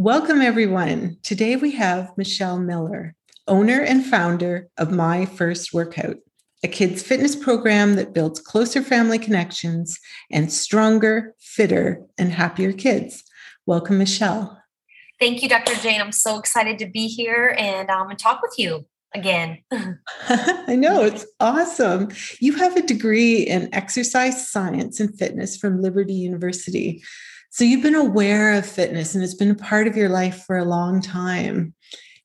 Welcome, 0.00 0.40
everyone. 0.42 1.16
Today 1.24 1.56
we 1.56 1.72
have 1.72 2.16
Michelle 2.16 2.60
Miller, 2.60 3.16
owner 3.48 3.80
and 3.80 4.06
founder 4.06 4.68
of 4.78 4.92
My 4.92 5.26
First 5.26 5.74
Workout, 5.74 6.18
a 6.62 6.68
kids' 6.68 7.02
fitness 7.02 7.34
program 7.34 7.96
that 7.96 8.14
builds 8.14 8.38
closer 8.38 8.80
family 8.80 9.18
connections 9.18 9.98
and 10.30 10.52
stronger, 10.52 11.34
fitter, 11.40 12.06
and 12.16 12.30
happier 12.30 12.72
kids. 12.72 13.24
Welcome, 13.66 13.98
Michelle. 13.98 14.62
Thank 15.18 15.42
you, 15.42 15.48
Dr. 15.48 15.74
Jane. 15.74 16.00
I'm 16.00 16.12
so 16.12 16.38
excited 16.38 16.78
to 16.78 16.86
be 16.86 17.08
here 17.08 17.56
and 17.58 17.90
um, 17.90 18.08
and 18.08 18.18
talk 18.20 18.40
with 18.40 18.54
you 18.56 18.86
again. 19.14 19.58
I 19.72 20.76
know 20.76 21.02
it's 21.02 21.26
awesome. 21.40 22.08
You 22.40 22.56
have 22.56 22.76
a 22.76 22.82
degree 22.82 23.42
in 23.42 23.72
exercise 23.74 24.48
science 24.48 25.00
and 25.00 25.16
fitness 25.18 25.56
from 25.56 25.82
Liberty 25.82 26.14
University. 26.14 27.02
So 27.50 27.64
you've 27.64 27.82
been 27.82 27.94
aware 27.94 28.54
of 28.54 28.66
fitness 28.66 29.14
and 29.14 29.24
it's 29.24 29.34
been 29.34 29.50
a 29.50 29.54
part 29.54 29.86
of 29.86 29.96
your 29.96 30.08
life 30.08 30.44
for 30.46 30.56
a 30.56 30.64
long 30.64 31.00
time. 31.00 31.74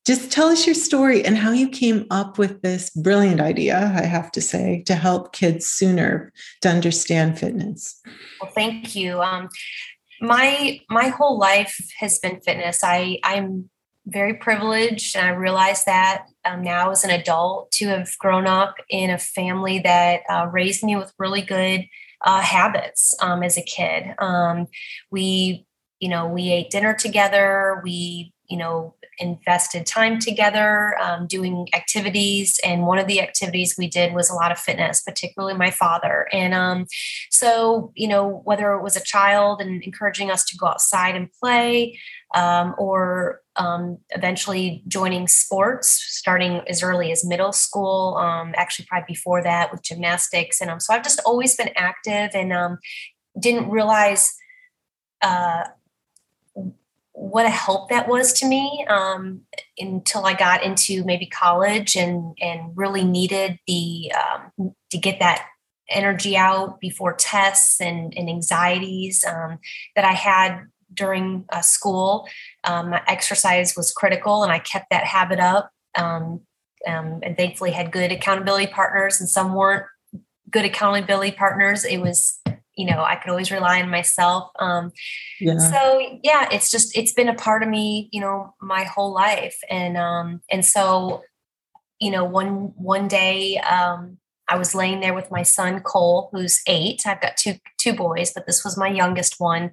Just 0.06 0.30
tell 0.30 0.48
us 0.48 0.66
your 0.66 0.74
story 0.74 1.24
and 1.24 1.36
how 1.36 1.52
you 1.52 1.66
came 1.68 2.04
up 2.10 2.36
with 2.36 2.60
this 2.60 2.90
brilliant 2.90 3.40
idea, 3.40 3.90
I 3.96 4.04
have 4.04 4.30
to 4.32 4.42
say, 4.42 4.82
to 4.84 4.94
help 4.94 5.32
kids 5.32 5.66
sooner 5.66 6.30
to 6.60 6.68
understand 6.68 7.38
fitness. 7.38 8.02
Well, 8.38 8.50
thank 8.54 8.94
you. 8.94 9.22
Um, 9.22 9.48
my 10.20 10.80
my 10.90 11.08
whole 11.08 11.38
life 11.38 11.76
has 11.98 12.18
been 12.18 12.40
fitness. 12.42 12.80
I 12.84 13.18
I'm 13.24 13.70
very 14.06 14.34
privileged, 14.34 15.16
and 15.16 15.26
I 15.26 15.30
realize 15.30 15.84
that 15.84 16.26
um, 16.44 16.62
now 16.62 16.90
as 16.90 17.04
an 17.04 17.10
adult 17.10 17.70
to 17.72 17.86
have 17.86 18.10
grown 18.18 18.46
up 18.46 18.76
in 18.90 19.08
a 19.08 19.18
family 19.18 19.78
that 19.78 20.20
uh, 20.28 20.46
raised 20.52 20.84
me 20.84 20.96
with 20.96 21.14
really 21.18 21.40
good 21.40 21.86
uh, 22.20 22.40
habits 22.40 23.16
um, 23.20 23.42
as 23.42 23.56
a 23.56 23.62
kid. 23.62 24.14
Um, 24.18 24.66
we, 25.10 25.66
you 26.00 26.08
know, 26.10 26.28
we 26.28 26.50
ate 26.50 26.70
dinner 26.70 26.94
together. 26.94 27.80
We, 27.82 28.33
you 28.54 28.58
know, 28.60 28.94
invested 29.18 29.84
time 29.84 30.20
together 30.20 30.96
um, 31.02 31.26
doing 31.26 31.66
activities. 31.74 32.60
And 32.64 32.86
one 32.86 33.00
of 33.00 33.08
the 33.08 33.20
activities 33.20 33.74
we 33.76 33.88
did 33.88 34.14
was 34.14 34.30
a 34.30 34.34
lot 34.34 34.52
of 34.52 34.60
fitness 34.60 35.02
particularly 35.02 35.58
my 35.58 35.72
father. 35.72 36.28
And 36.32 36.54
um, 36.54 36.86
so 37.32 37.90
you 37.96 38.06
know 38.06 38.42
whether 38.44 38.74
it 38.74 38.82
was 38.82 38.96
a 38.96 39.02
child 39.02 39.60
and 39.60 39.82
encouraging 39.82 40.30
us 40.30 40.44
to 40.44 40.56
go 40.56 40.66
outside 40.66 41.16
and 41.16 41.32
play 41.42 41.98
um, 42.32 42.76
or 42.78 43.40
um, 43.56 43.98
eventually 44.10 44.84
joining 44.86 45.26
sports 45.26 45.88
starting 45.90 46.62
as 46.68 46.80
early 46.80 47.10
as 47.10 47.24
middle 47.24 47.52
school 47.52 48.16
um, 48.18 48.54
actually 48.56 48.86
probably 48.86 49.06
before 49.08 49.42
that 49.42 49.72
with 49.72 49.82
gymnastics. 49.82 50.60
And 50.60 50.70
um, 50.70 50.78
so 50.78 50.94
i've 50.94 51.02
just 51.02 51.20
always 51.26 51.56
been 51.56 51.70
active 51.74 52.30
and 52.34 52.78
didn't 53.40 53.68
realize 53.68 54.32
uh, 55.22 55.64
what 57.34 57.46
a 57.46 57.50
help 57.50 57.88
that 57.88 58.06
was 58.06 58.32
to 58.32 58.46
me 58.46 58.86
um, 58.88 59.40
until 59.76 60.24
I 60.24 60.34
got 60.34 60.62
into 60.62 61.02
maybe 61.02 61.26
college 61.26 61.96
and 61.96 62.38
and 62.40 62.70
really 62.76 63.02
needed 63.02 63.58
the 63.66 64.12
um, 64.12 64.72
to 64.92 64.98
get 64.98 65.18
that 65.18 65.44
energy 65.90 66.36
out 66.36 66.78
before 66.78 67.12
tests 67.12 67.80
and, 67.80 68.16
and 68.16 68.30
anxieties 68.30 69.24
um, 69.24 69.58
that 69.96 70.04
I 70.04 70.12
had 70.12 70.60
during 70.94 71.44
uh, 71.52 71.60
school. 71.60 72.28
Um, 72.62 72.94
exercise 73.08 73.74
was 73.76 73.90
critical, 73.90 74.44
and 74.44 74.52
I 74.52 74.60
kept 74.60 74.90
that 74.90 75.02
habit 75.02 75.40
up. 75.40 75.72
Um, 75.98 76.42
um, 76.86 77.18
and 77.24 77.36
thankfully, 77.36 77.72
had 77.72 77.90
good 77.90 78.12
accountability 78.12 78.68
partners, 78.68 79.18
and 79.18 79.28
some 79.28 79.54
weren't 79.54 79.86
good 80.52 80.64
accountability 80.64 81.32
partners. 81.32 81.84
It 81.84 81.98
was 81.98 82.38
you 82.76 82.86
know 82.86 83.02
i 83.02 83.16
could 83.16 83.30
always 83.30 83.50
rely 83.50 83.80
on 83.80 83.88
myself 83.88 84.50
um 84.58 84.92
yeah. 85.40 85.58
so 85.58 86.18
yeah 86.22 86.48
it's 86.50 86.70
just 86.70 86.96
it's 86.96 87.12
been 87.12 87.28
a 87.28 87.34
part 87.34 87.62
of 87.62 87.68
me 87.68 88.08
you 88.12 88.20
know 88.20 88.54
my 88.60 88.84
whole 88.84 89.12
life 89.12 89.56
and 89.70 89.96
um 89.96 90.40
and 90.50 90.64
so 90.64 91.22
you 92.00 92.10
know 92.10 92.24
one 92.24 92.72
one 92.76 93.08
day 93.08 93.58
um 93.58 94.18
i 94.48 94.56
was 94.56 94.74
laying 94.74 95.00
there 95.00 95.14
with 95.14 95.30
my 95.30 95.42
son 95.42 95.80
cole 95.80 96.28
who's 96.32 96.62
eight 96.66 97.06
i've 97.06 97.20
got 97.20 97.36
two 97.36 97.54
two 97.78 97.92
boys 97.92 98.32
but 98.32 98.46
this 98.46 98.64
was 98.64 98.76
my 98.76 98.88
youngest 98.88 99.36
one 99.38 99.70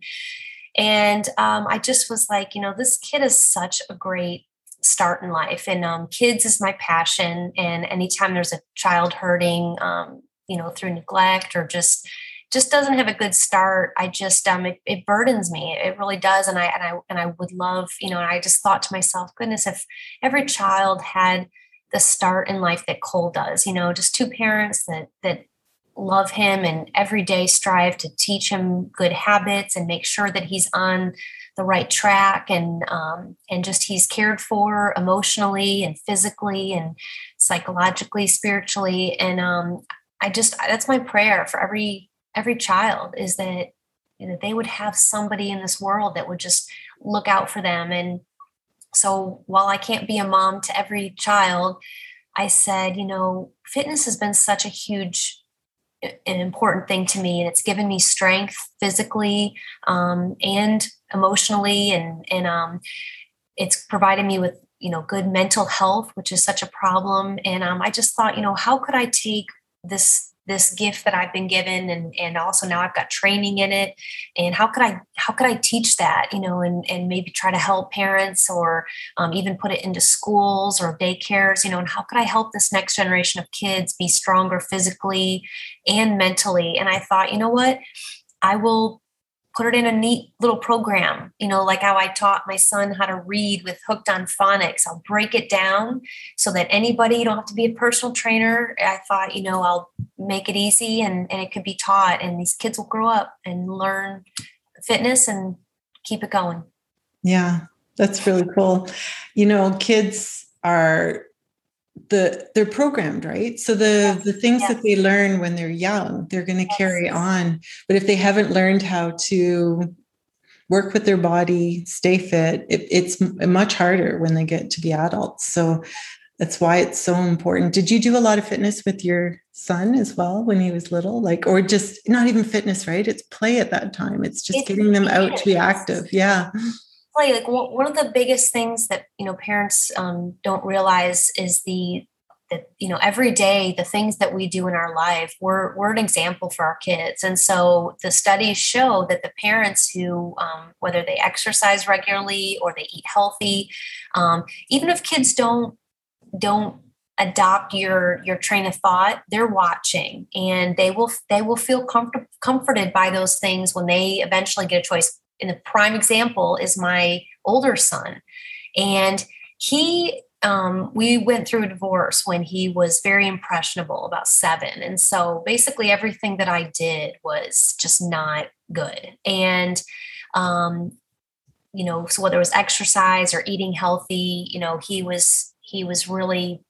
and 0.77 1.27
um 1.37 1.65
i 1.69 1.77
just 1.77 2.09
was 2.09 2.27
like 2.29 2.55
you 2.55 2.61
know 2.61 2.73
this 2.77 2.97
kid 2.97 3.21
is 3.21 3.39
such 3.39 3.81
a 3.89 3.95
great 3.95 4.45
start 4.83 5.21
in 5.21 5.29
life 5.29 5.67
and 5.67 5.85
um 5.85 6.07
kids 6.07 6.45
is 6.45 6.61
my 6.61 6.71
passion 6.79 7.51
and 7.55 7.85
anytime 7.85 8.33
there's 8.33 8.53
a 8.53 8.61
child 8.75 9.13
hurting 9.13 9.75
um 9.79 10.21
you 10.47 10.57
know 10.57 10.69
through 10.69 10.93
neglect 10.93 11.55
or 11.55 11.65
just 11.65 12.07
just 12.51 12.71
doesn't 12.71 12.97
have 12.97 13.07
a 13.07 13.13
good 13.13 13.33
start. 13.33 13.93
I 13.97 14.07
just 14.07 14.47
um 14.47 14.65
it, 14.65 14.81
it, 14.85 15.05
burdens 15.05 15.51
me. 15.51 15.77
It 15.81 15.97
really 15.97 16.17
does. 16.17 16.47
And 16.47 16.57
i 16.57 16.65
and 16.65 16.83
i 16.83 16.99
and 17.09 17.19
i 17.19 17.27
would 17.37 17.51
love 17.51 17.89
you 17.99 18.09
know 18.09 18.17
and 18.17 18.25
i 18.25 18.39
just 18.39 18.61
thought 18.61 18.83
to 18.83 18.93
myself 18.93 19.31
goodness 19.35 19.67
if 19.67 19.85
every 20.21 20.45
child 20.45 21.01
had 21.01 21.49
the 21.91 21.99
start 21.99 22.47
in 22.49 22.61
life 22.61 22.85
that 22.87 23.01
cole 23.01 23.31
does 23.31 23.65
you 23.65 23.73
know 23.73 23.91
just 23.91 24.15
two 24.15 24.27
parents 24.27 24.85
that 24.85 25.07
that 25.23 25.45
love 25.97 26.31
him 26.31 26.63
and 26.63 26.89
every 26.95 27.21
day 27.21 27.45
strive 27.45 27.97
to 27.97 28.09
teach 28.17 28.49
him 28.49 28.85
good 28.85 29.11
habits 29.11 29.75
and 29.75 29.87
make 29.87 30.05
sure 30.05 30.31
that 30.31 30.45
he's 30.45 30.69
on 30.73 31.13
the 31.57 31.63
right 31.63 31.89
track 31.89 32.49
and 32.49 32.83
um, 32.89 33.35
and 33.49 33.65
just 33.65 33.83
he's 33.83 34.07
cared 34.07 34.39
for 34.39 34.93
emotionally 34.95 35.83
and 35.83 35.99
physically 35.99 36.71
and 36.71 36.95
psychologically 37.37 38.25
spiritually. 38.25 39.19
And 39.19 39.39
um, 39.39 39.81
i 40.21 40.29
just 40.29 40.55
that's 40.57 40.87
my 40.87 40.99
prayer 40.99 41.45
for 41.47 41.59
every 41.59 42.10
every 42.35 42.55
child 42.55 43.13
is 43.17 43.35
that 43.37 43.69
you 44.21 44.27
know, 44.27 44.37
they 44.39 44.53
would 44.53 44.67
have 44.67 44.95
somebody 44.95 45.49
in 45.49 45.61
this 45.61 45.81
world 45.81 46.13
that 46.13 46.29
would 46.29 46.37
just 46.37 46.69
look 47.01 47.27
out 47.27 47.49
for 47.49 47.59
them. 47.59 47.91
And 47.91 48.19
so 48.93 49.43
while 49.47 49.65
I 49.65 49.77
can't 49.77 50.07
be 50.07 50.19
a 50.19 50.27
mom 50.27 50.61
to 50.61 50.77
every 50.77 51.15
child, 51.17 51.81
I 52.37 52.45
said, 52.45 52.97
you 52.97 53.05
know, 53.05 53.51
fitness 53.65 54.05
has 54.05 54.17
been 54.17 54.35
such 54.35 54.63
a 54.63 54.69
huge 54.69 55.39
an 56.03 56.39
important 56.39 56.87
thing 56.87 57.05
to 57.05 57.19
me 57.19 57.41
and 57.41 57.47
it's 57.47 57.61
given 57.61 57.87
me 57.87 57.99
strength 57.99 58.55
physically 58.79 59.55
um, 59.85 60.35
and 60.41 60.87
emotionally 61.13 61.91
and 61.91 62.25
and 62.31 62.47
um, 62.47 62.79
it's 63.55 63.85
provided 63.85 64.25
me 64.25 64.39
with 64.39 64.55
you 64.79 64.89
know 64.89 65.03
good 65.03 65.27
mental 65.27 65.65
health 65.65 66.09
which 66.15 66.31
is 66.31 66.43
such 66.43 66.63
a 66.63 66.65
problem 66.65 67.37
and 67.45 67.63
um, 67.63 67.83
i 67.83 67.91
just 67.91 68.15
thought 68.15 68.35
you 68.35 68.41
know 68.41 68.55
how 68.55 68.79
could 68.79 68.95
i 68.95 69.05
take 69.05 69.45
this 69.83 70.30
this 70.47 70.73
gift 70.73 71.05
that 71.05 71.13
I've 71.13 71.31
been 71.31 71.47
given 71.47 71.89
and 71.89 72.13
and 72.19 72.37
also 72.37 72.67
now 72.67 72.81
I've 72.81 72.93
got 72.93 73.09
training 73.09 73.59
in 73.59 73.71
it. 73.71 73.93
And 74.37 74.55
how 74.55 74.67
could 74.67 74.83
I 74.83 75.01
how 75.17 75.33
could 75.33 75.47
I 75.47 75.55
teach 75.55 75.97
that 75.97 76.29
you 76.31 76.39
know 76.39 76.61
and 76.61 76.83
and 76.89 77.07
maybe 77.07 77.31
try 77.31 77.51
to 77.51 77.57
help 77.57 77.91
parents 77.91 78.49
or 78.49 78.85
um, 79.17 79.33
even 79.33 79.57
put 79.57 79.71
it 79.71 79.83
into 79.83 80.01
schools 80.01 80.81
or 80.81 80.97
daycares 80.97 81.63
you 81.63 81.71
know 81.71 81.79
and 81.79 81.89
how 81.89 82.01
could 82.01 82.17
I 82.17 82.23
help 82.23 82.51
this 82.51 82.71
next 82.71 82.95
generation 82.95 83.39
of 83.41 83.51
kids 83.51 83.93
be 83.93 84.07
stronger 84.07 84.59
physically 84.59 85.47
and 85.87 86.17
mentally? 86.17 86.77
And 86.77 86.89
I 86.89 86.99
thought 86.99 87.31
you 87.31 87.37
know 87.37 87.49
what? 87.49 87.79
I 88.41 88.55
will 88.55 89.00
put 89.55 89.65
it 89.65 89.75
in 89.75 89.85
a 89.85 89.91
neat 89.91 90.33
little 90.39 90.57
program, 90.57 91.33
you 91.39 91.47
know, 91.47 91.63
like 91.63 91.81
how 91.81 91.97
I 91.97 92.07
taught 92.07 92.43
my 92.47 92.55
son 92.55 92.93
how 92.93 93.05
to 93.05 93.15
read 93.15 93.63
with 93.63 93.79
Hooked 93.87 94.09
on 94.09 94.25
Phonics. 94.25 94.87
I'll 94.87 95.03
break 95.05 95.35
it 95.35 95.49
down 95.49 96.01
so 96.37 96.51
that 96.53 96.67
anybody, 96.69 97.17
you 97.17 97.25
don't 97.25 97.37
have 97.37 97.45
to 97.45 97.53
be 97.53 97.65
a 97.65 97.73
personal 97.73 98.13
trainer. 98.13 98.75
I 98.79 98.99
thought, 99.07 99.35
you 99.35 99.43
know, 99.43 99.61
I'll 99.61 99.91
make 100.17 100.47
it 100.47 100.55
easy 100.55 101.01
and, 101.01 101.31
and 101.31 101.41
it 101.41 101.51
could 101.51 101.63
be 101.63 101.75
taught, 101.75 102.21
and 102.21 102.39
these 102.39 102.55
kids 102.55 102.77
will 102.77 102.85
grow 102.85 103.09
up 103.09 103.35
and 103.45 103.67
learn 103.69 104.23
fitness 104.83 105.27
and 105.27 105.55
keep 106.03 106.23
it 106.23 106.31
going. 106.31 106.63
Yeah, 107.23 107.61
that's 107.97 108.25
really 108.25 108.47
cool. 108.55 108.87
You 109.35 109.45
know, 109.45 109.75
kids 109.79 110.45
are 110.63 111.25
the 112.09 112.49
they're 112.55 112.65
programmed 112.65 113.25
right 113.25 113.59
so 113.59 113.73
the 113.73 114.19
the 114.23 114.33
things 114.33 114.61
that 114.67 114.81
they 114.83 114.95
learn 114.95 115.39
when 115.39 115.55
they're 115.55 115.69
young 115.69 116.27
they're 116.29 116.45
going 116.45 116.57
to 116.57 116.67
yes. 116.69 116.77
carry 116.77 117.09
on 117.09 117.59
but 117.87 117.95
if 117.95 118.07
they 118.07 118.15
haven't 118.15 118.51
learned 118.51 118.81
how 118.81 119.11
to 119.11 119.95
work 120.69 120.93
with 120.93 121.05
their 121.05 121.17
body 121.17 121.83
stay 121.85 122.17
fit 122.17 122.65
it, 122.69 122.87
it's 122.89 123.19
much 123.45 123.73
harder 123.75 124.17
when 124.19 124.33
they 124.33 124.45
get 124.45 124.69
to 124.69 124.81
be 124.81 124.91
adults 124.91 125.45
so 125.45 125.81
that's 126.41 126.59
why 126.59 126.77
it's 126.77 126.99
so 126.99 127.13
important. 127.17 127.71
Did 127.71 127.91
you 127.91 127.99
do 127.99 128.17
a 128.17 128.19
lot 128.19 128.39
of 128.39 128.47
fitness 128.47 128.83
with 128.83 129.05
your 129.05 129.39
son 129.51 129.93
as 129.93 130.17
well 130.17 130.43
when 130.43 130.59
he 130.59 130.71
was 130.71 130.91
little? 130.91 131.21
Like, 131.21 131.45
or 131.45 131.61
just 131.61 131.99
not 132.09 132.25
even 132.25 132.43
fitness, 132.43 132.87
right? 132.87 133.07
It's 133.07 133.21
play 133.21 133.59
at 133.59 133.69
that 133.69 133.93
time. 133.93 134.23
It's 134.23 134.41
just 134.41 134.57
it's 134.57 134.67
getting 134.67 134.91
them 134.91 135.07
out 135.07 135.37
to 135.37 135.45
be 135.45 135.55
active. 135.55 136.11
Yeah. 136.11 136.49
Play. 137.15 137.33
Like 137.33 137.47
one 137.47 137.87
of 137.87 137.95
the 137.95 138.11
biggest 138.13 138.53
things 138.53 138.87
that, 138.87 139.05
you 139.17 139.25
know, 139.25 139.33
parents 139.33 139.91
um, 139.97 140.35
don't 140.43 140.65
realize 140.65 141.29
is 141.37 141.61
the, 141.63 142.05
that 142.51 142.69
you 142.77 142.87
know 142.87 142.99
every 143.01 143.31
day 143.31 143.73
the 143.75 143.83
things 143.83 144.17
that 144.17 144.35
we 144.35 144.45
do 144.45 144.67
in 144.67 144.73
our 144.73 144.93
life 144.93 145.33
we're 145.39 145.75
we're 145.75 145.89
an 145.89 145.97
example 145.97 146.49
for 146.49 146.65
our 146.65 146.75
kids 146.75 147.23
and 147.23 147.39
so 147.39 147.95
the 148.03 148.11
studies 148.11 148.57
show 148.57 149.05
that 149.09 149.23
the 149.23 149.31
parents 149.41 149.89
who 149.89 150.35
um, 150.37 150.73
whether 150.79 151.01
they 151.01 151.15
exercise 151.15 151.87
regularly 151.87 152.59
or 152.61 152.73
they 152.75 152.87
eat 152.93 153.05
healthy 153.05 153.69
um, 154.13 154.43
even 154.69 154.89
if 154.89 155.01
kids 155.01 155.33
don't 155.33 155.77
don't 156.37 156.75
adopt 157.17 157.73
your 157.73 158.21
your 158.25 158.37
train 158.37 158.65
of 158.65 158.75
thought 158.75 159.21
they're 159.29 159.47
watching 159.47 160.27
and 160.35 160.75
they 160.75 160.91
will 160.91 161.11
they 161.29 161.41
will 161.41 161.55
feel 161.55 161.85
comfort, 161.85 162.27
comforted 162.41 162.91
by 162.91 163.09
those 163.09 163.37
things 163.39 163.75
when 163.75 163.85
they 163.85 164.15
eventually 164.15 164.65
get 164.65 164.79
a 164.79 164.81
choice 164.81 165.20
and 165.41 165.49
the 165.49 165.61
prime 165.65 165.95
example 165.95 166.55
is 166.57 166.77
my 166.77 167.23
older 167.45 167.75
son. 167.75 168.21
And 168.75 169.25
he 169.57 170.21
um, 170.43 170.91
we 170.95 171.19
went 171.19 171.47
through 171.47 171.63
a 171.63 171.69
divorce 171.69 172.23
when 172.25 172.41
he 172.41 172.67
was 172.67 172.99
very 173.03 173.27
impressionable 173.27 174.05
about 174.05 174.27
seven. 174.27 174.81
And 174.81 174.99
so 174.99 175.43
basically 175.45 175.91
everything 175.91 176.37
that 176.37 176.49
i 176.49 176.63
did 176.63 177.17
was 177.23 177.75
just 177.79 178.01
not 178.01 178.47
good. 178.71 179.17
And 179.25 179.81
um, 180.33 180.93
you 181.73 181.85
know 181.85 182.05
so 182.07 182.21
whether 182.21 182.35
it 182.35 182.39
was 182.39 182.51
exercise 182.51 183.33
or 183.33 183.43
eating 183.45 183.73
healthy 183.73 184.47
you 184.49 184.59
know 184.59 184.77
he 184.77 185.03
was 185.03 185.53
he 185.61 185.83
was 185.83 186.07
really 186.07 186.61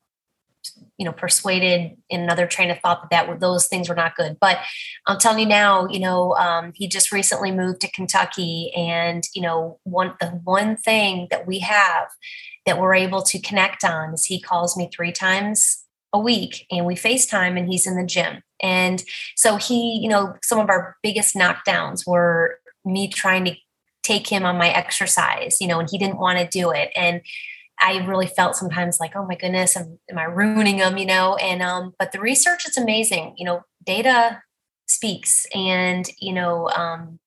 you 0.98 1.06
know 1.06 1.12
persuaded 1.12 1.98
in 2.10 2.22
another 2.22 2.46
train 2.46 2.70
of 2.70 2.80
thought 2.80 3.10
that, 3.10 3.28
that 3.28 3.40
those 3.40 3.68
things 3.68 3.90
were 3.90 3.96
not 3.96 4.16
good. 4.16 4.38
But 4.40 4.60
i'm 5.08 5.18
telling 5.18 5.40
you 5.40 5.46
now 5.46 5.88
you 5.88 6.00
know 6.00 6.36
um, 6.36 6.72
he 6.76 6.88
just 6.88 7.12
recently 7.12 7.52
moved 7.52 7.82
to 7.82 7.92
kentucky 7.92 8.72
and 8.76 9.24
you 9.34 9.42
know 9.42 9.80
one 9.84 10.14
the 10.20 10.28
one 10.28 10.78
thing 10.78 11.28
that 11.32 11.48
we 11.48 11.60
have 11.60 12.08
that 12.66 12.80
we're 12.80 12.94
able 12.94 13.24
to 13.24 13.40
connect 13.40 13.84
on 13.84 14.14
is 14.14 14.26
he 14.26 14.40
calls 14.40 14.78
me 14.78 14.90
three 14.94 15.12
times 15.12 15.84
a 16.14 16.20
week 16.20 16.66
and 16.70 16.86
we 16.86 16.96
facetime 16.96 17.58
and 17.58 17.68
he's 17.68 17.88
in 17.88 17.96
the 17.96 18.06
gym. 18.06 18.44
And 18.62 19.04
so 19.36 19.56
he 19.56 20.00
you 20.02 20.10
know 20.10 20.36
some 20.44 20.60
of 20.60 20.70
our 20.70 20.98
biggest 21.02 21.36
knockdowns 21.36 22.06
were 22.06 22.60
me 22.86 23.08
trying 23.08 23.46
to 23.46 23.56
take 24.04 24.28
him 24.28 24.44
on 24.44 24.58
my 24.58 24.70
exercise 24.70 25.58
you 25.62 25.68
know 25.68 25.80
and 25.80 25.90
he 25.90 25.98
didn't 25.98 26.20
want 26.20 26.40
to 26.40 26.48
do 26.48 26.72
it. 26.72 26.92
And 26.96 27.22
I 27.82 28.06
really 28.06 28.28
felt 28.28 28.56
sometimes 28.56 29.00
like, 29.00 29.16
oh 29.16 29.26
my 29.26 29.36
goodness, 29.36 29.76
am, 29.76 29.98
am 30.10 30.18
I 30.18 30.26
ruining 30.26 30.78
them? 30.78 30.98
You 30.98 31.06
know, 31.06 31.36
and 31.36 31.62
um, 31.62 31.94
but 31.98 32.12
the 32.12 32.20
research 32.20 32.68
is 32.68 32.78
amazing. 32.78 33.34
You 33.38 33.46
know, 33.46 33.64
data 33.84 34.42
speaks, 34.88 35.46
and 35.54 36.08
you 36.20 36.34
know, 36.34 36.70
um, 36.70 37.20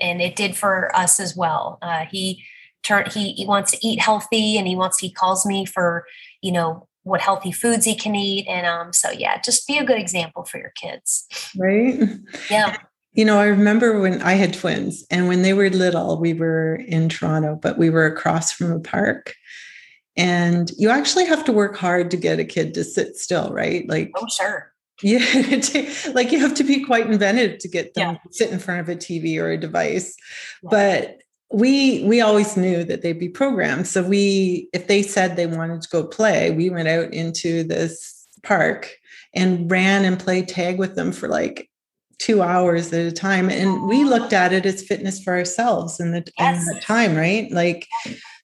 and 0.00 0.22
it 0.22 0.36
did 0.36 0.56
for 0.56 0.94
us 0.94 1.18
as 1.18 1.36
well. 1.36 1.78
Uh, 1.82 2.06
he 2.10 2.44
turned 2.82 3.12
he 3.12 3.32
he 3.32 3.44
wants 3.44 3.72
to 3.72 3.86
eat 3.86 4.00
healthy, 4.00 4.56
and 4.56 4.68
he 4.68 4.76
wants 4.76 4.98
he 4.98 5.10
calls 5.10 5.44
me 5.44 5.66
for 5.66 6.04
you 6.40 6.52
know 6.52 6.86
what 7.02 7.20
healthy 7.20 7.50
foods 7.50 7.84
he 7.84 7.96
can 7.96 8.14
eat, 8.14 8.46
and 8.48 8.66
um, 8.66 8.92
so 8.92 9.10
yeah, 9.10 9.40
just 9.40 9.66
be 9.66 9.78
a 9.78 9.84
good 9.84 9.98
example 9.98 10.44
for 10.44 10.58
your 10.58 10.72
kids. 10.80 11.26
Right. 11.56 11.98
Yeah. 12.50 12.76
You 13.14 13.24
know, 13.24 13.40
I 13.40 13.46
remember 13.46 13.98
when 13.98 14.22
I 14.22 14.34
had 14.34 14.54
twins 14.54 15.04
and 15.10 15.26
when 15.26 15.42
they 15.42 15.52
were 15.52 15.70
little, 15.70 16.20
we 16.20 16.34
were 16.34 16.76
in 16.76 17.08
Toronto, 17.08 17.58
but 17.60 17.76
we 17.76 17.90
were 17.90 18.06
across 18.06 18.52
from 18.52 18.70
a 18.70 18.78
park. 18.78 19.34
And 20.18 20.70
you 20.76 20.90
actually 20.90 21.26
have 21.26 21.44
to 21.44 21.52
work 21.52 21.76
hard 21.76 22.10
to 22.10 22.16
get 22.16 22.40
a 22.40 22.44
kid 22.44 22.74
to 22.74 22.84
sit 22.84 23.16
still, 23.16 23.50
right? 23.50 23.88
Like, 23.88 24.10
oh, 24.16 24.26
sure. 24.28 24.72
Yeah, 25.00 25.20
like 26.12 26.32
you 26.32 26.40
have 26.40 26.54
to 26.54 26.64
be 26.64 26.82
quite 26.82 27.06
inventive 27.06 27.58
to 27.58 27.68
get 27.68 27.94
them 27.94 28.14
yeah. 28.14 28.18
to 28.18 28.32
sit 28.32 28.50
in 28.50 28.58
front 28.58 28.80
of 28.80 28.88
a 28.88 28.96
TV 28.96 29.40
or 29.40 29.48
a 29.52 29.56
device. 29.56 30.16
Yeah. 30.60 30.70
But 30.72 31.18
we 31.52 32.02
we 32.02 32.20
always 32.20 32.56
knew 32.56 32.82
that 32.82 33.02
they'd 33.02 33.12
be 33.12 33.28
programmed. 33.28 33.86
So 33.86 34.02
we, 34.02 34.68
if 34.72 34.88
they 34.88 35.02
said 35.02 35.36
they 35.36 35.46
wanted 35.46 35.82
to 35.82 35.88
go 35.88 36.04
play, 36.04 36.50
we 36.50 36.68
went 36.68 36.88
out 36.88 37.14
into 37.14 37.62
this 37.62 38.26
park 38.42 38.90
and 39.34 39.70
ran 39.70 40.04
and 40.04 40.18
played 40.18 40.48
tag 40.48 40.80
with 40.80 40.96
them 40.96 41.12
for 41.12 41.28
like 41.28 41.70
two 42.18 42.42
hours 42.42 42.92
at 42.92 43.06
a 43.06 43.12
time. 43.12 43.48
And 43.48 43.86
we 43.86 44.04
looked 44.04 44.32
at 44.32 44.52
it 44.52 44.66
as 44.66 44.82
fitness 44.82 45.22
for 45.22 45.34
ourselves 45.34 46.00
in 46.00 46.10
the, 46.10 46.26
yes. 46.38 46.66
in 46.66 46.74
the 46.74 46.80
time, 46.80 47.14
right? 47.14 47.50
Like 47.52 47.86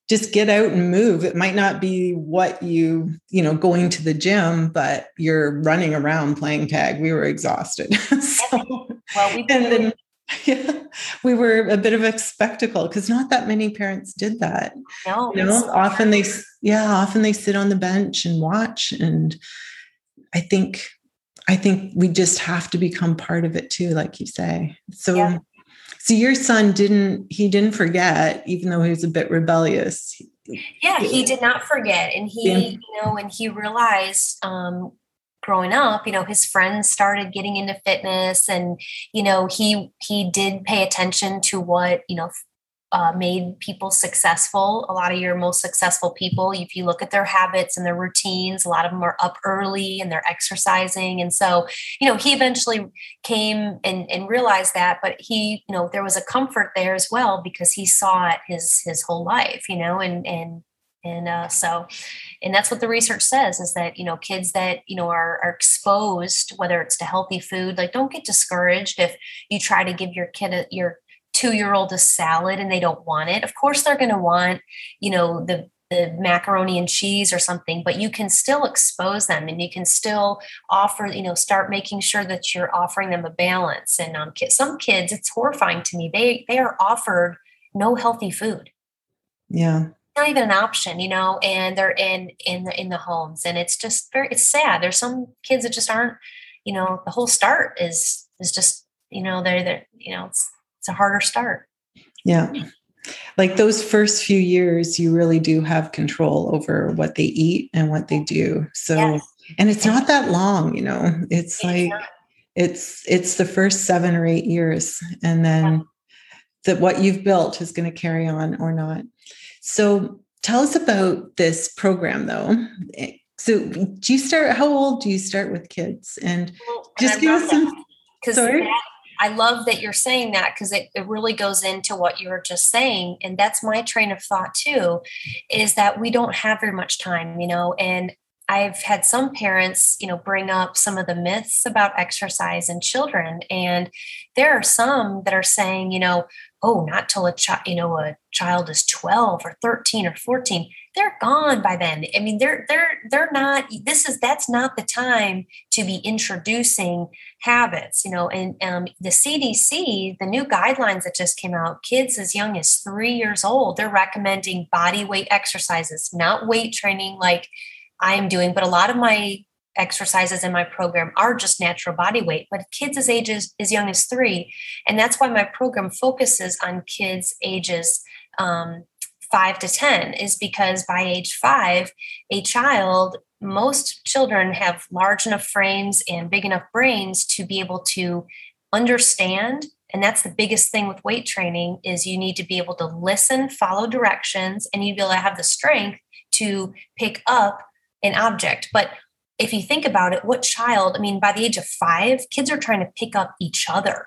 just 0.09 0.33
get 0.33 0.51
out 0.51 0.67
and 0.67 0.91
move 0.91 1.25
it 1.25 1.35
might 1.35 1.55
not 1.55 1.81
be 1.81 2.13
what 2.13 2.63
you 2.63 3.11
you 3.31 3.43
know 3.43 3.55
going 3.55 3.89
to 3.89 4.03
the 4.03 4.15
gym 4.15 4.69
but 4.69 5.09
you're 5.19 5.61
running 5.63 5.95
around 5.95 6.37
playing 6.37 6.67
tag 6.67 7.01
we 7.01 7.13
were 7.13 7.25
exhausted 7.25 7.93
so, 8.21 8.89
well 9.17 9.37
we 9.37 9.47
and 9.49 9.65
then 9.67 9.93
yeah, 10.45 10.85
we 11.23 11.35
were 11.35 11.69
a 11.69 11.77
bit 11.77 11.93
of 11.93 12.03
a 12.03 12.19
spectacle 12.19 12.87
because 12.89 13.09
not 13.09 13.31
that 13.31 13.49
many 13.49 13.71
parents 13.71 14.13
did 14.13 14.41
that. 14.41 14.75
No, 15.07 15.33
you 15.35 15.45
know, 15.45 15.71
often 15.73 16.11
they, 16.11 16.25
yeah, 16.63 16.91
often 16.91 17.23
they 17.23 17.33
sit 17.33 17.57
on 17.57 17.69
the 17.69 17.77
bench 17.77 18.25
and 18.25 18.41
watch. 18.41 18.93
And 18.93 19.37
I 20.35 20.41
think, 20.41 20.89
I 21.49 21.57
think 21.57 21.93
we 21.95 22.09
just 22.09 22.39
have 22.41 22.71
to 22.71 22.79
become 22.79 23.17
part 23.17 23.45
of 23.45 23.55
it 23.57 23.71
too, 23.71 23.91
like 23.91 24.21
you 24.21 24.27
say. 24.27 24.79
So, 24.93 25.15
yeah. 25.15 25.39
So 26.05 26.13
your 26.13 26.35
son 26.35 26.73
didn't 26.73 27.29
he 27.31 27.49
didn't 27.49 27.73
forget, 27.73 28.43
even 28.47 28.69
though 28.69 28.83
he 28.83 28.91
was 28.91 29.05
a 29.05 29.09
bit 29.09 29.31
rebellious. 29.31 30.21
Yeah, 30.83 31.01
he 31.01 31.25
did 31.25 31.41
not 31.41 31.65
forget. 31.65 32.13
And 32.15 32.29
he, 32.29 32.51
yeah. 32.51 32.59
you 32.59 33.03
know, 33.03 33.15
when 33.15 33.31
he 33.31 33.49
realized 33.49 34.45
um 34.45 34.93
growing 35.43 35.73
up 35.73 36.07
you 36.07 36.13
know 36.13 36.25
his 36.25 36.45
friends 36.45 36.89
started 36.89 37.33
getting 37.33 37.57
into 37.57 37.75
fitness 37.85 38.49
and 38.49 38.81
you 39.13 39.23
know 39.23 39.47
he 39.47 39.93
he 40.01 40.31
did 40.31 40.65
pay 40.65 40.83
attention 40.83 41.39
to 41.39 41.61
what 41.61 42.01
you 42.09 42.17
know 42.17 42.31
uh, 42.95 43.13
made 43.17 43.59
people 43.59 43.91
successful. 43.91 44.87
A 44.89 44.93
lot 44.93 45.13
of 45.13 45.19
your 45.19 45.35
most 45.35 45.61
successful 45.61 46.13
people, 46.13 46.53
if 46.53 46.77
you 46.77 46.85
look 46.85 47.03
at 47.03 47.11
their 47.11 47.25
habits 47.25 47.77
and 47.77 47.85
their 47.85 47.97
routines, 47.97 48.65
a 48.65 48.69
lot 48.69 48.85
of 48.85 48.93
them 48.93 49.03
are 49.03 49.17
up 49.19 49.37
early 49.45 50.01
and 50.01 50.13
they're 50.13 50.27
exercising. 50.31 51.21
And 51.21 51.35
so, 51.35 51.67
you 52.01 52.07
know, 52.09 52.17
he 52.17 52.33
eventually 52.33 52.87
came 53.25 53.81
and, 53.83 54.09
and 54.09 54.29
realized 54.29 54.75
that, 54.75 55.01
but 55.03 55.17
he, 55.19 55.65
you 55.69 55.75
know, 55.75 55.91
there 55.93 56.05
was 56.05 56.17
a 56.17 56.23
comfort 56.23 56.71
there 56.77 56.95
as 56.95 57.09
well 57.11 57.41
because 57.43 57.73
he 57.73 57.85
saw 57.85 58.29
it 58.29 58.39
his 58.47 58.81
his 58.85 59.03
whole 59.03 59.25
life, 59.25 59.65
you 59.69 59.77
know, 59.77 59.99
and 59.99 60.25
and 60.25 60.63
and 61.05 61.29
uh, 61.29 61.49
so 61.49 61.87
and 62.43 62.55
that's 62.55 62.71
what 62.71 62.81
the 62.81 62.89
research 62.89 63.23
says 63.23 63.61
is 63.61 63.75
that 63.75 63.99
you 63.99 64.05
know 64.05 64.17
kids 64.17 64.53
that 64.53 64.79
you 64.87 64.97
know 64.97 65.11
are, 65.11 65.39
are 65.43 65.51
exposed 65.51 66.53
whether 66.57 66.81
it's 66.81 66.97
to 66.97 67.05
healthy 67.05 67.39
food 67.39 67.77
like 67.77 67.93
don't 67.93 68.11
get 68.11 68.25
discouraged 68.25 68.99
if 68.99 69.17
you 69.51 69.59
try 69.59 69.85
to 69.85 69.93
give 69.93 70.13
your 70.15 70.27
kid 70.29 70.55
a, 70.55 70.67
your 70.71 70.99
two 71.35 71.53
year 71.53 71.75
old 71.75 71.93
a 71.93 71.99
salad 71.99 72.59
and 72.59 72.73
they 72.73 72.81
don't 72.81 73.05
want 73.05 73.29
it. 73.29 73.45
Of 73.45 73.55
course 73.55 73.83
they're 73.83 73.99
going 73.99 74.11
to 74.11 74.19
want 74.19 74.63
you 75.01 75.11
know 75.11 75.45
the 75.45 75.69
the 75.91 76.15
macaroni 76.19 76.79
and 76.79 76.89
cheese 76.89 77.31
or 77.31 77.39
something 77.39 77.83
but 77.85 78.01
you 78.01 78.09
can 78.09 78.31
still 78.31 78.65
expose 78.65 79.27
them 79.27 79.49
and 79.49 79.61
you 79.61 79.69
can 79.71 79.85
still 79.85 80.41
offer 80.71 81.07
you 81.07 81.23
know 81.23 81.35
start 81.35 81.69
making 81.69 82.01
sure 82.01 82.25
that 82.25 82.55
you're 82.55 82.75
offering 82.75 83.11
them 83.11 83.27
a 83.27 83.31
balance. 83.31 83.99
And 84.01 84.17
um, 84.17 84.33
some 84.49 84.79
kids 84.79 85.13
it's 85.13 85.29
horrifying 85.29 85.83
to 85.83 85.99
me 85.99 86.11
they 86.13 86.45
they 86.49 86.59
are 86.59 86.77
offered 86.81 87.37
no 87.75 87.97
healthy 87.97 88.31
food. 88.31 88.71
Yeah. 89.51 89.89
Not 90.17 90.29
even 90.29 90.45
an 90.45 90.53
option 90.53 91.01
you 91.01 91.09
know 91.09 91.39
and 91.43 91.77
they're 91.77 91.91
in 91.91 92.31
in 92.47 92.65
the 92.65 92.81
in 92.81 92.89
the 92.89 92.99
homes 92.99 93.43
and 93.45 93.59
it's 93.59 93.77
just 93.77 94.11
very 94.13 94.29
it's 94.31 94.49
sad. 94.49 94.83
There's 94.83 94.97
some 94.97 95.27
kids 95.43 95.65
that 95.65 95.73
just 95.73 95.91
aren't 95.91 96.17
you 96.65 96.73
know 96.73 97.03
the 97.05 97.11
whole 97.11 97.27
start 97.27 97.77
is 97.81 98.27
is 98.41 98.53
just 98.53 98.87
you 99.11 99.23
know 99.23 99.43
they're 99.43 99.63
they're 99.63 99.87
you 99.99 100.17
know 100.17 100.27
it's 100.27 100.51
it's 100.85 100.91
a 100.91 100.93
harder 100.93 101.21
start. 101.23 101.67
Yeah. 102.27 102.53
Like 103.39 103.57
those 103.57 103.83
first 103.83 104.23
few 104.23 104.39
years, 104.39 104.99
you 104.99 105.15
really 105.15 105.41
do 105.41 105.63
have 105.63 105.93
control 105.93 106.55
over 106.55 106.93
what 106.93 107.15
they 107.15 107.25
eat 107.25 107.71
and 107.73 107.89
what 107.89 108.09
they 108.09 108.23
do. 108.23 108.67
So, 108.75 108.97
yes. 108.97 109.27
and 109.59 109.71
it's 109.71 109.87
not 109.87 110.07
that 110.09 110.31
long, 110.31 110.75
you 110.75 110.83
know, 110.83 111.23
it's, 111.31 111.55
it's 111.55 111.65
like, 111.65 111.89
not. 111.89 112.03
it's, 112.55 113.03
it's 113.09 113.37
the 113.37 113.47
first 113.47 113.87
seven 113.87 114.15
or 114.15 114.27
eight 114.27 114.45
years. 114.45 115.03
And 115.23 115.43
then 115.43 115.65
yeah. 115.65 115.81
that 116.67 116.81
what 116.81 117.01
you've 117.01 117.25
built 117.25 117.63
is 117.63 117.73
going 117.73 117.91
to 117.91 117.99
carry 117.99 118.29
on 118.29 118.61
or 118.61 118.73
not. 118.73 119.05
So 119.63 120.21
tell 120.43 120.61
us 120.61 120.77
about 120.77 121.37
this 121.39 121.73
program 121.73 122.27
though. 122.27 122.57
Eh, 122.99 123.13
so 123.39 123.65
do 123.65 124.13
you 124.13 124.19
start, 124.19 124.53
how 124.53 124.69
old 124.69 125.01
do 125.01 125.09
you 125.09 125.19
start 125.19 125.51
with 125.51 125.71
kids? 125.71 126.19
And 126.23 126.53
well, 126.69 126.93
just 127.01 127.23
give 127.23 127.31
us 127.31 127.49
some, 127.49 127.85
sorry. 128.33 128.69
I 129.19 129.29
love 129.29 129.67
that 129.67 129.81
you're 129.81 129.93
saying 129.93 130.33
that 130.33 130.55
because 130.55 130.73
it, 130.73 130.89
it 130.95 131.07
really 131.07 131.33
goes 131.33 131.63
into 131.63 131.95
what 131.95 132.21
you 132.21 132.29
were 132.29 132.43
just 132.45 132.71
saying. 132.71 133.19
And 133.23 133.37
that's 133.39 133.63
my 133.63 133.83
train 133.83 134.13
of 134.13 134.23
thought 134.23 134.55
too, 134.55 135.01
is 135.51 135.75
that 135.75 136.01
we 136.01 136.11
don't 136.11 136.35
have 136.35 136.61
very 136.61 136.73
much 136.73 136.99
time, 136.99 137.41
you 137.41 137.47
know, 137.47 137.75
and 137.75 138.13
I've 138.49 138.83
had 138.83 139.07
some 139.07 139.33
parents, 139.33 139.97
you 140.01 140.07
know, 140.07 140.19
bring 140.19 140.51
up 140.51 140.77
some 140.77 140.99
of 140.99 141.07
the 141.07 141.15
myths 141.15 141.65
about 141.65 141.99
exercise 141.99 142.69
in 142.69 142.81
children. 142.81 143.41
And 143.49 143.91
there 144.37 144.53
are 144.53 144.63
some 144.63 145.23
that 145.25 145.33
are 145.33 145.43
saying, 145.43 145.93
you 145.93 145.99
know, 145.99 146.27
oh, 146.65 146.85
not 146.85 147.09
till 147.09 147.27
a 147.27 147.35
child, 147.35 147.61
you 147.67 147.77
know, 147.77 147.99
a 147.99 148.17
child 148.33 148.71
is 148.71 148.85
12 148.87 149.43
or 149.45 149.57
13 149.63 150.07
or 150.07 150.17
14 150.17 150.71
they're 150.95 151.17
gone 151.21 151.61
by 151.61 151.77
then. 151.77 152.05
I 152.17 152.21
mean, 152.21 152.39
they're 152.39 152.65
they're 152.69 153.01
they're 153.11 153.31
not. 153.33 153.67
This 153.85 154.09
is 154.09 154.21
that's 154.21 154.49
not 154.49 154.77
the 154.77 154.83
time 154.83 155.47
to 155.73 155.85
be 155.85 155.97
introducing 155.97 157.09
habits. 157.41 158.05
You 158.05 158.13
know, 158.13 158.29
and 158.29 158.55
um, 158.63 158.87
the 159.01 159.09
CDC, 159.09 160.17
the 160.19 160.27
new 160.27 160.45
guidelines 160.45 161.03
that 161.03 161.17
just 161.17 161.37
came 161.37 161.55
out, 161.55 161.83
kids 161.83 162.19
as 162.19 162.35
young 162.35 162.57
as 162.57 162.77
three 162.77 163.13
years 163.13 163.45
old, 163.45 163.77
they're 163.77 163.89
recommending 163.89 164.69
body 164.71 165.05
weight 165.05 165.29
exercises, 165.31 166.11
not 166.13 166.47
weight 166.47 166.73
training 166.73 167.17
like 167.19 167.49
I 168.01 168.15
am 168.15 168.29
doing, 168.29 168.55
but 168.55 168.65
a 168.65 168.69
lot 168.69 168.91
of 168.91 168.97
my 168.97 169.39
exercises 169.77 170.45
in 170.45 170.53
my 170.53 170.65
program 170.65 171.13
are 171.17 171.35
just 171.35 171.61
natural 171.61 171.95
body 171.97 172.23
weight 172.23 172.47
but 172.51 172.65
kids 172.73 172.97
as 172.97 173.09
ages 173.09 173.55
as 173.59 173.73
young 173.73 173.89
as 173.89 174.05
three 174.05 174.53
and 174.87 174.99
that's 174.99 175.19
why 175.19 175.29
my 175.29 175.45
program 175.45 175.91
focuses 175.91 176.59
on 176.65 176.83
kids 176.87 177.35
ages 177.43 178.03
um, 178.39 178.85
five 179.31 179.59
to 179.59 179.69
10 179.69 180.15
is 180.15 180.37
because 180.37 180.85
by 180.85 181.03
age 181.03 181.35
five, 181.35 181.93
a 182.31 182.41
child, 182.43 183.17
most 183.41 184.05
children 184.05 184.53
have 184.53 184.85
large 184.93 185.27
enough 185.27 185.45
frames 185.45 186.05
and 186.09 186.31
big 186.31 186.45
enough 186.45 186.63
brains 186.73 187.27
to 187.27 187.45
be 187.45 187.59
able 187.59 187.81
to 187.81 188.27
understand 188.73 189.67
and 189.95 190.03
that's 190.03 190.23
the 190.23 190.35
biggest 190.37 190.73
thing 190.73 190.89
with 190.89 191.05
weight 191.05 191.25
training 191.25 191.79
is 191.85 192.05
you 192.05 192.19
need 192.19 192.35
to 192.37 192.43
be 192.43 192.59
able 192.59 192.75
to 192.75 192.87
listen 192.87 193.49
follow 193.49 193.87
directions 193.87 194.67
and 194.75 194.85
you 194.85 194.93
be 194.93 195.01
able 195.01 195.11
to 195.11 195.17
have 195.17 195.37
the 195.37 195.45
strength 195.45 196.01
to 196.33 196.75
pick 196.99 197.23
up 197.29 197.61
an 198.03 198.17
object. 198.17 198.71
But 198.73 198.91
if 199.39 199.53
you 199.53 199.63
think 199.63 199.85
about 199.85 200.13
it 200.13 200.25
what 200.25 200.43
child 200.43 200.97
i 200.97 201.01
mean 201.01 201.21
by 201.21 201.33
the 201.33 201.45
age 201.45 201.57
of 201.57 201.65
five 201.65 202.21
kids 202.31 202.51
are 202.51 202.59
trying 202.59 202.81
to 202.81 202.93
pick 202.97 203.15
up 203.15 203.35
each 203.41 203.67
other 203.69 204.07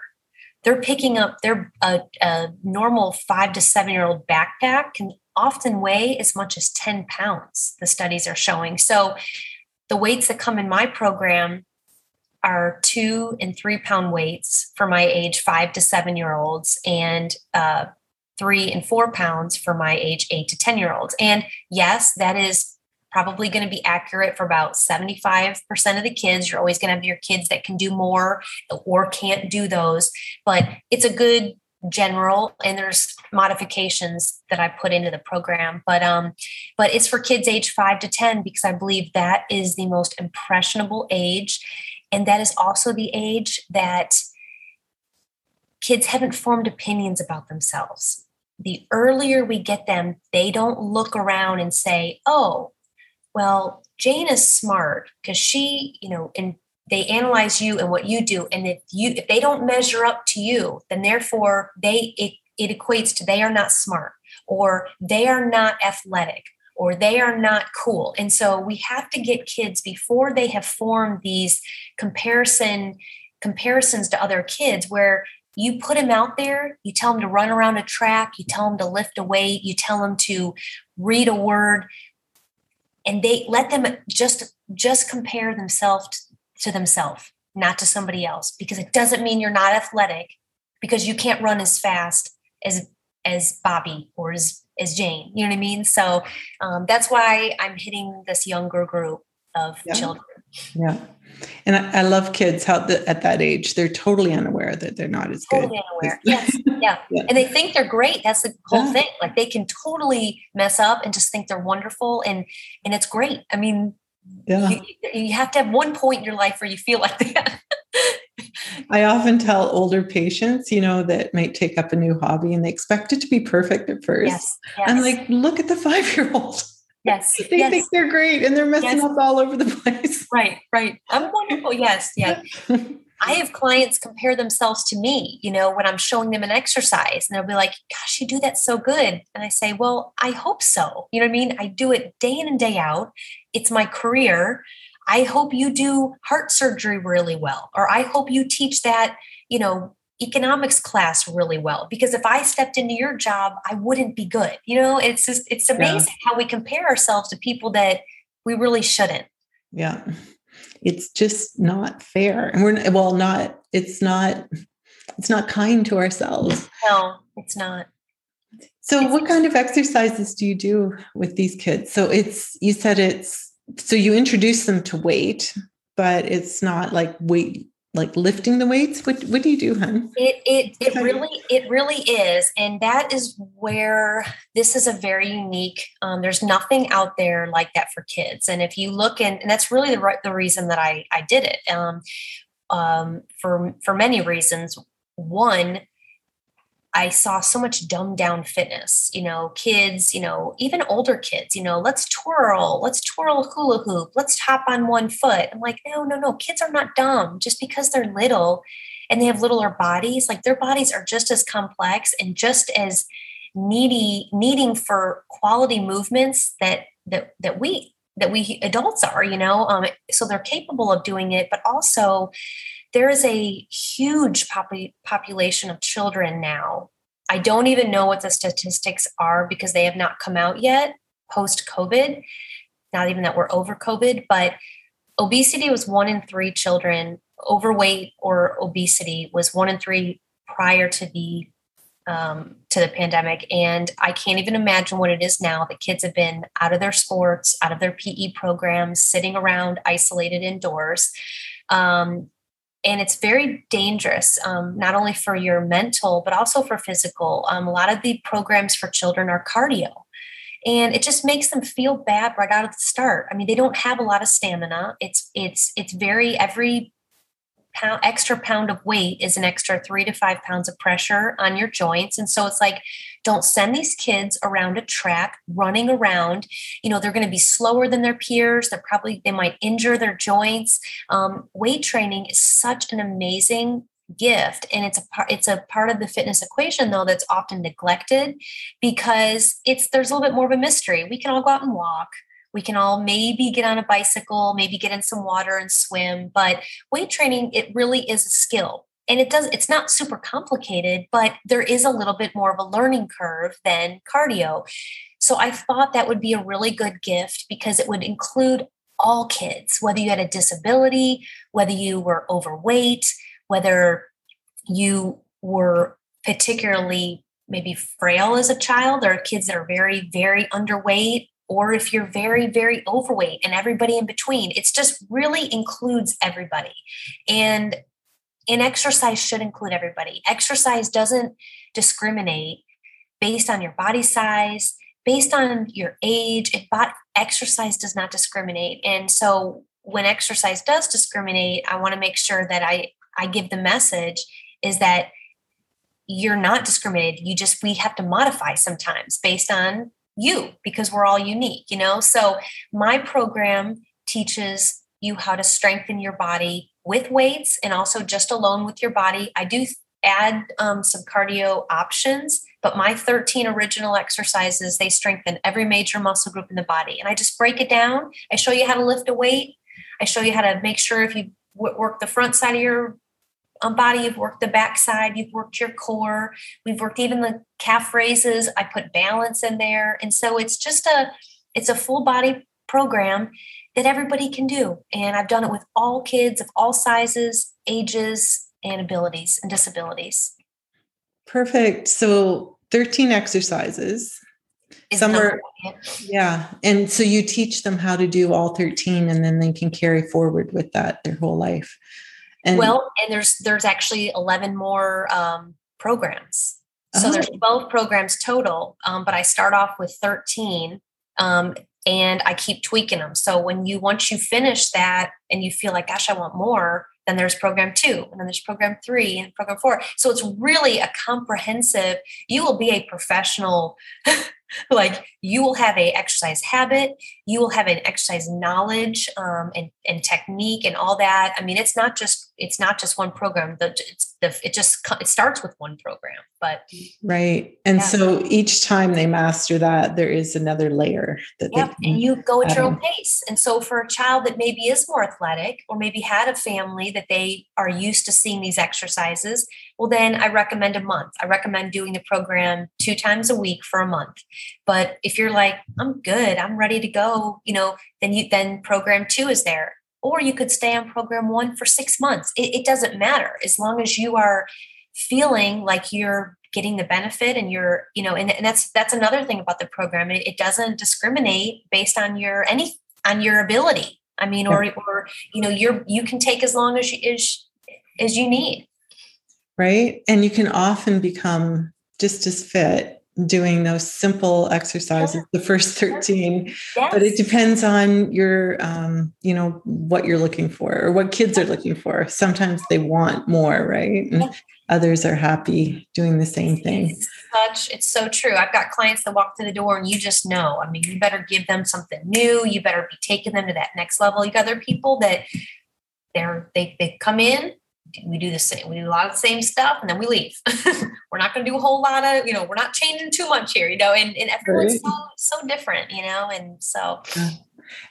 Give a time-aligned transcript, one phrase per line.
[0.63, 5.79] they're picking up their a, a normal five to seven year old backpack can often
[5.81, 9.15] weigh as much as 10 pounds the studies are showing so
[9.89, 11.65] the weights that come in my program
[12.43, 17.35] are two and three pound weights for my age five to seven year olds and
[17.53, 17.85] uh,
[18.37, 21.15] three and four pounds for my age eight to 10 year olds.
[21.19, 22.76] And yes, that is
[23.11, 25.59] probably going to be accurate for about 75%
[25.97, 26.51] of the kids.
[26.51, 28.43] You're always going to have your kids that can do more
[28.85, 30.11] or can't do those,
[30.45, 31.53] but it's a good
[31.89, 36.33] general and there's modifications that I put into the program but um
[36.75, 40.19] but it's for kids age 5 to 10 because I believe that is the most
[40.19, 41.63] impressionable age
[42.11, 44.15] and that is also the age that
[45.81, 48.25] kids haven't formed opinions about themselves
[48.59, 52.71] the earlier we get them they don't look around and say oh
[53.37, 56.55] well, Jane is smart because she, you know, and
[56.89, 58.47] they analyze you and what you do.
[58.51, 62.75] And if you if they don't measure up to you, then therefore they it, it
[62.75, 64.13] equates to they are not smart
[64.47, 68.15] or they are not athletic or they are not cool.
[68.17, 71.61] And so we have to get kids before they have formed these
[71.95, 72.95] comparison
[73.39, 75.25] comparisons to other kids where
[75.55, 78.69] you put them out there, you tell them to run around a track, you tell
[78.69, 80.53] them to lift a weight, you tell them to
[80.97, 81.85] read a word,
[83.07, 86.27] and they let them just just compare themselves
[86.59, 90.29] to themselves not to somebody else because it doesn't mean you're not athletic
[90.81, 92.87] because you can't run as fast as
[93.25, 96.21] as bobby or as as jane you know what i mean so
[96.61, 99.21] um, that's why i'm hitting this younger group
[99.55, 99.93] of yeah.
[99.93, 100.23] children
[100.75, 100.99] yeah
[101.65, 105.07] and I, I, love kids how the, at that age they're totally unaware that they're
[105.07, 105.83] not as totally good.
[105.91, 106.19] unaware.
[106.25, 106.97] Yes, yeah.
[107.11, 107.23] yeah.
[107.27, 108.21] and they think they're great.
[108.23, 108.93] That's the whole yeah.
[108.93, 109.07] thing.
[109.21, 112.45] Like they can totally mess up and just think they're wonderful, and
[112.85, 113.41] and it's great.
[113.51, 113.93] I mean,
[114.47, 114.69] yeah.
[114.69, 114.81] you,
[115.13, 117.61] you have to have one point in your life where you feel like that.
[118.89, 122.63] I often tell older patients, you know, that might take up a new hobby and
[122.63, 124.31] they expect it to be perfect at first.
[124.31, 124.89] Yes, yes.
[124.89, 126.63] I'm like, look at the five year old.
[127.07, 127.35] Yes.
[127.49, 127.71] they yes.
[127.71, 129.03] think they're great and they're messing yes.
[129.03, 130.27] up all over the place.
[130.31, 131.01] Right, right.
[131.09, 131.73] I'm wonderful.
[131.73, 132.45] Yes, yes.
[133.21, 137.25] I have clients compare themselves to me, you know, when I'm showing them an exercise
[137.27, 139.23] and they'll be like, gosh, you do that so good.
[139.33, 141.07] And I say, well, I hope so.
[141.11, 141.55] You know what I mean?
[141.57, 143.11] I do it day in and day out.
[143.53, 144.63] It's my career.
[145.07, 149.15] I hope you do heart surgery really well, or I hope you teach that,
[149.49, 154.15] you know, economics class really well because if i stepped into your job i wouldn't
[154.15, 154.99] be good you know?
[154.99, 156.31] It's just it's amazing yeah.
[156.31, 158.01] how we compare ourselves to people that
[158.45, 159.25] we really shouldn't.
[159.71, 160.03] Yeah.
[160.81, 164.47] It's just not fair and we're well not it's not
[165.17, 166.69] it's not kind to ourselves.
[166.89, 167.87] No it's not.
[168.81, 171.91] So it's, what kind of exercises do you do with these kids?
[171.91, 175.53] So it's you said it's so you introduce them to weight
[175.95, 179.05] but it's not like weight like lifting the weights?
[179.05, 180.11] What what do you do hun?
[180.15, 184.25] It it, it really it really is and that is where
[184.55, 188.61] this is a very unique um, there's nothing out there like that for kids and
[188.61, 191.59] if you look in and that's really the the reason that i i did it
[191.69, 192.01] um,
[192.69, 194.77] um, for for many reasons.
[195.15, 195.81] One
[196.97, 201.55] I saw so much dumbed down fitness, you know, kids, you know, even older kids,
[201.55, 205.47] you know, let's twirl, let's twirl hula hoop, let's hop on one foot.
[205.53, 208.63] I'm like, no, no, no, kids are not dumb just because they're little
[209.11, 210.27] and they have littler bodies.
[210.27, 213.05] Like their bodies are just as complex and just as
[213.53, 219.67] needy, needing for quality movements that that that we that we adults are, you know.
[219.67, 222.31] Um, so they're capable of doing it, but also
[222.97, 224.71] there is a huge pop-
[225.05, 226.89] population of children now.
[227.29, 230.95] I don't even know what the statistics are because they have not come out yet
[231.31, 232.23] post COVID.
[232.91, 234.53] Not even that we're over COVID, but
[235.19, 237.21] obesity was one in three children.
[237.47, 241.47] Overweight or obesity was one in three prior to the
[242.07, 243.45] um, to the pandemic.
[243.51, 245.65] And I can't even imagine what it is now.
[245.65, 249.81] The kids have been out of their sports, out of their PE programs, sitting around
[249.85, 251.11] isolated indoors.
[251.69, 252.31] Um,
[252.83, 257.45] and it's very dangerous, um, not only for your mental, but also for physical.
[257.49, 259.93] Um, a lot of the programs for children are cardio.
[260.65, 263.27] And it just makes them feel bad right out of the start.
[263.31, 264.97] I mean, they don't have a lot of stamina.
[264.99, 266.91] It's it's it's very every
[267.77, 271.57] pound, extra pound of weight is an extra three to five pounds of pressure on
[271.57, 272.17] your joints.
[272.17, 272.81] And so it's like,
[273.27, 276.47] don't send these kids around a track running around.
[276.81, 278.69] You know, they're going to be slower than their peers.
[278.69, 280.79] They're probably, they might injure their joints.
[281.09, 283.83] Um, weight training is such an amazing
[284.17, 287.61] gift and it's a part it's a part of the fitness equation though that's often
[287.61, 288.41] neglected
[288.79, 291.61] because it's there's a little bit more of a mystery we can all go out
[291.61, 292.07] and walk
[292.53, 296.31] we can all maybe get on a bicycle, maybe get in some water and swim.
[296.33, 298.87] But weight training, it really is a skill.
[299.09, 302.59] And it does, it's not super complicated, but there is a little bit more of
[302.59, 304.67] a learning curve than cardio.
[305.19, 308.67] So I thought that would be a really good gift because it would include
[308.99, 313.05] all kids, whether you had a disability, whether you were overweight,
[313.47, 314.05] whether
[314.67, 321.29] you were particularly maybe frail as a child or kids that are very, very underweight
[321.47, 324.51] or if you're very, very overweight and everybody in between.
[324.55, 326.73] It's just really includes everybody.
[327.27, 327.77] And
[328.47, 330.21] and exercise should include everybody.
[330.27, 331.35] Exercise doesn't
[331.73, 332.59] discriminate
[333.19, 334.75] based on your body size,
[335.05, 336.67] based on your age.
[336.71, 338.79] But exercise does not discriminate.
[338.83, 343.49] And so when exercise does discriminate, I want to make sure that I I give
[343.49, 344.23] the message
[344.61, 345.09] is that
[346.07, 347.27] you're not discriminated.
[347.27, 351.77] You just we have to modify sometimes based on you because we're all unique, you
[351.77, 351.99] know?
[351.99, 352.37] So
[352.73, 358.65] my program teaches you how to strengthen your body with weights and also just alone
[358.65, 359.31] with your body.
[359.35, 359.65] I do
[360.03, 366.31] add um, some cardio options, but my 13 original exercises, they strengthen every major muscle
[366.31, 366.97] group in the body.
[366.97, 368.11] And I just break it down.
[368.31, 369.55] I show you how to lift a weight.
[369.99, 372.97] I show you how to make sure if you work the front side of your
[373.61, 376.33] um, body, you've worked the back side, you've worked your core,
[376.65, 378.49] we've worked even the calf raises.
[378.55, 379.97] I put balance in there.
[380.01, 381.11] And so it's just a
[381.53, 383.31] it's a full body program
[383.75, 384.79] that everybody can do.
[384.93, 390.33] And I've done it with all kids of all sizes, ages, and abilities and disabilities.
[391.25, 391.87] Perfect.
[391.87, 394.19] So 13 exercises.
[394.89, 395.39] Is Some are,
[396.01, 396.47] yeah.
[396.63, 400.01] And so you teach them how to do all 13 and then they can carry
[400.01, 401.77] forward with that their whole life.
[402.45, 406.59] And well, and there's there's actually 11 more um, programs.
[406.95, 407.11] So oh.
[407.11, 410.79] there's 12 programs total, um, but I start off with 13
[411.19, 413.15] um, and I keep tweaking them.
[413.15, 416.87] So when you once you finish that and you feel like, gosh, I want more,
[417.05, 419.81] then there's program two, and then there's program three and program four.
[419.95, 421.97] So it's really a comprehensive.
[422.27, 423.77] You will be a professional
[424.71, 429.71] like you will have a exercise habit you will have an exercise knowledge um, and,
[429.85, 433.57] and technique and all that i mean it's not just it's not just one program
[433.59, 433.75] the,
[434.21, 436.61] the it just it starts with one program but
[437.03, 437.83] right and yeah.
[437.83, 441.75] so each time they master that there is another layer that yep.
[441.83, 444.85] and you go at your own pace and so for a child that maybe is
[444.87, 449.47] more athletic or maybe had a family that they are used to seeing these exercises
[449.77, 453.63] well then i recommend a month i recommend doing the program two times a week
[453.63, 454.17] for a month
[454.67, 458.61] but if you're like, I'm good, I'm ready to go, you know, then you then
[458.61, 459.76] program two is there.
[460.01, 462.31] Or you could stay on program one for six months.
[462.37, 464.47] It, it doesn't matter as long as you are
[464.95, 469.23] feeling like you're getting the benefit and you're, you know, and, and that's that's another
[469.23, 470.11] thing about the program.
[470.11, 473.99] It, it doesn't discriminate based on your any on your ability.
[474.17, 477.45] I mean, or or you know, you're you can take as long as you as,
[477.99, 478.67] as you need.
[479.57, 480.03] Right.
[480.07, 486.45] And you can often become just as fit doing those simple exercises the first 13
[486.45, 486.53] yes.
[486.75, 491.37] but it depends on your um, you know what you're looking for or what kids
[491.37, 492.07] are looking for.
[492.07, 494.11] Sometimes they want more right?
[494.11, 494.29] And
[494.69, 496.89] others are happy doing the same thing.
[496.91, 498.35] it's such it's so true.
[498.35, 500.61] I've got clients that walk through the door and you just know.
[500.61, 502.45] I mean you better give them something new.
[502.45, 504.25] You better be taking them to that next level.
[504.25, 505.25] You got other people that
[506.13, 507.53] they're they, they come in
[508.05, 510.05] we do the same we do a lot of the same stuff and then we
[510.05, 510.39] leave.
[511.11, 513.27] We're not going to do a whole lot of you know we're not changing too
[513.29, 514.93] much here you know and, and everyone's right.
[515.17, 517.01] so so different you know and so.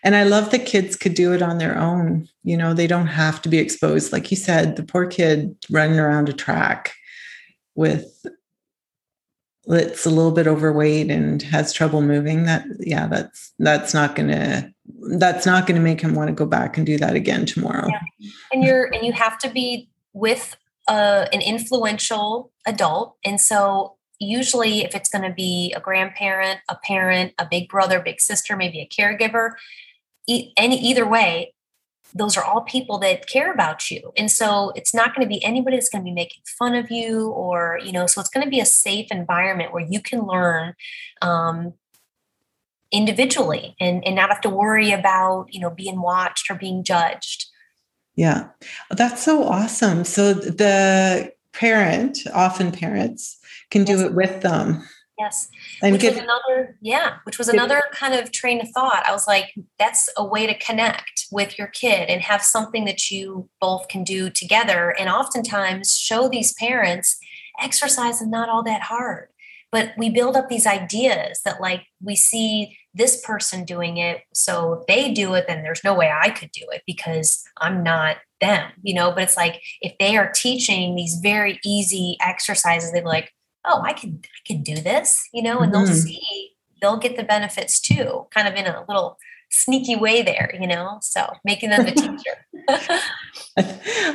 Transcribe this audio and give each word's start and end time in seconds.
And 0.02 0.16
i 0.16 0.22
love 0.22 0.50
that 0.50 0.66
kids 0.66 0.96
could 0.96 1.14
do 1.14 1.32
it 1.32 1.42
on 1.42 1.58
their 1.58 1.76
own 1.76 2.28
you 2.44 2.56
know 2.56 2.74
they 2.74 2.86
don't 2.86 3.08
have 3.08 3.40
to 3.42 3.48
be 3.48 3.58
exposed. 3.58 4.12
Like 4.12 4.30
you 4.30 4.36
said 4.36 4.76
the 4.76 4.82
poor 4.82 5.06
kid 5.06 5.56
running 5.70 5.98
around 5.98 6.28
a 6.28 6.32
track 6.32 6.94
with 7.74 8.24
that's 9.66 10.06
a 10.06 10.10
little 10.10 10.30
bit 10.30 10.46
overweight 10.46 11.10
and 11.10 11.42
has 11.42 11.72
trouble 11.72 12.00
moving 12.00 12.44
that 12.44 12.64
yeah 12.78 13.06
that's 13.06 13.52
that's 13.58 13.92
not 13.92 14.14
going 14.14 14.28
to 14.28 14.72
that's 15.18 15.46
not 15.46 15.66
going 15.66 15.76
to 15.76 15.82
make 15.82 16.00
him 16.00 16.14
want 16.14 16.28
to 16.28 16.34
go 16.34 16.46
back 16.46 16.76
and 16.76 16.86
do 16.86 16.98
that 16.98 17.14
again 17.14 17.46
tomorrow. 17.46 17.88
Yeah. 17.88 18.30
And 18.52 18.64
you're 18.64 18.86
and 18.86 19.04
you 19.04 19.12
have 19.12 19.38
to 19.38 19.50
be 19.50 19.88
with 20.12 20.56
uh, 20.88 21.26
an 21.32 21.40
influential 21.40 22.52
adult, 22.66 23.16
and 23.24 23.40
so 23.40 23.96
usually 24.18 24.82
if 24.82 24.94
it's 24.94 25.08
going 25.08 25.28
to 25.28 25.34
be 25.34 25.74
a 25.76 25.80
grandparent, 25.80 26.60
a 26.68 26.76
parent, 26.76 27.34
a 27.38 27.46
big 27.50 27.68
brother, 27.68 28.00
big 28.00 28.20
sister, 28.20 28.56
maybe 28.56 28.80
a 28.80 28.88
caregiver, 28.88 29.50
e- 30.26 30.52
any 30.56 30.78
either 30.80 31.06
way, 31.06 31.52
those 32.14 32.36
are 32.36 32.44
all 32.44 32.62
people 32.62 32.98
that 32.98 33.26
care 33.26 33.52
about 33.52 33.90
you. 33.90 34.12
And 34.16 34.30
so 34.30 34.72
it's 34.74 34.94
not 34.94 35.14
going 35.14 35.26
to 35.26 35.28
be 35.28 35.44
anybody 35.44 35.76
that's 35.76 35.88
going 35.88 36.02
to 36.02 36.08
be 36.08 36.14
making 36.14 36.42
fun 36.58 36.74
of 36.74 36.90
you 36.90 37.28
or, 37.30 37.78
you 37.84 37.92
know, 37.92 38.06
so 38.06 38.20
it's 38.20 38.30
going 38.30 38.44
to 38.44 38.50
be 38.50 38.60
a 38.60 38.66
safe 38.66 39.08
environment 39.10 39.72
where 39.72 39.84
you 39.84 40.00
can 40.00 40.26
learn 40.26 40.74
um, 41.20 41.74
individually 42.92 43.74
and, 43.80 44.04
and 44.06 44.16
not 44.16 44.30
have 44.30 44.40
to 44.42 44.50
worry 44.50 44.92
about, 44.92 45.46
you 45.50 45.60
know, 45.60 45.70
being 45.70 46.00
watched 46.00 46.50
or 46.50 46.54
being 46.54 46.84
judged. 46.84 47.46
Yeah, 48.14 48.48
that's 48.90 49.22
so 49.22 49.44
awesome. 49.44 50.04
So 50.04 50.32
the 50.32 51.32
parent, 51.52 52.18
often 52.32 52.72
parents, 52.72 53.38
can 53.70 53.84
do 53.84 54.04
it 54.04 54.14
with 54.14 54.42
them. 54.42 54.86
Yes. 55.18 55.48
And 55.82 55.92
which 55.92 56.02
get, 56.02 56.14
was 56.14 56.22
another, 56.22 56.76
yeah, 56.82 57.16
which 57.24 57.38
was 57.38 57.48
another 57.48 57.82
kind 57.92 58.14
of 58.14 58.32
train 58.32 58.60
of 58.60 58.68
thought. 58.70 59.02
I 59.06 59.12
was 59.12 59.26
like, 59.26 59.54
that's 59.78 60.10
a 60.16 60.24
way 60.24 60.46
to 60.46 60.58
connect 60.58 61.26
with 61.32 61.58
your 61.58 61.68
kid 61.68 62.10
and 62.10 62.20
have 62.20 62.42
something 62.42 62.84
that 62.84 63.10
you 63.10 63.48
both 63.58 63.88
can 63.88 64.04
do 64.04 64.28
together. 64.28 64.94
And 64.98 65.08
oftentimes 65.08 65.96
show 65.98 66.28
these 66.28 66.52
parents 66.54 67.18
exercise 67.60 68.20
is 68.20 68.28
not 68.28 68.50
all 68.50 68.62
that 68.64 68.82
hard. 68.82 69.28
But 69.76 69.92
we 69.98 70.08
build 70.08 70.36
up 70.36 70.48
these 70.48 70.66
ideas 70.66 71.42
that, 71.44 71.60
like, 71.60 71.82
we 72.02 72.16
see 72.16 72.78
this 72.94 73.20
person 73.20 73.66
doing 73.66 73.98
it. 73.98 74.22
So 74.32 74.72
if 74.72 74.86
they 74.86 75.12
do 75.12 75.34
it, 75.34 75.44
then 75.46 75.62
there's 75.62 75.84
no 75.84 75.92
way 75.92 76.10
I 76.10 76.30
could 76.30 76.50
do 76.50 76.64
it 76.72 76.80
because 76.86 77.44
I'm 77.58 77.82
not 77.82 78.16
them, 78.40 78.72
you 78.82 78.94
know. 78.94 79.12
But 79.12 79.24
it's 79.24 79.36
like 79.36 79.60
if 79.82 79.92
they 80.00 80.16
are 80.16 80.32
teaching 80.34 80.94
these 80.94 81.20
very 81.22 81.60
easy 81.62 82.16
exercises, 82.22 82.90
they're 82.90 83.04
like, 83.04 83.34
oh, 83.66 83.82
I 83.82 83.92
can 83.92 84.22
I 84.24 84.40
can 84.46 84.62
do 84.62 84.76
this, 84.76 85.28
you 85.34 85.42
know, 85.42 85.58
and 85.58 85.70
mm-hmm. 85.70 85.84
they'll 85.84 85.94
see 85.94 86.52
they'll 86.80 86.96
get 86.96 87.18
the 87.18 87.22
benefits 87.22 87.78
too, 87.78 88.28
kind 88.30 88.48
of 88.48 88.54
in 88.54 88.64
a 88.64 88.82
little 88.88 89.18
sneaky 89.50 89.96
way 89.96 90.22
there, 90.22 90.54
you 90.58 90.66
know. 90.66 91.00
So 91.02 91.26
making 91.44 91.68
them 91.68 91.84
a 91.84 91.90
teacher. 91.92 92.38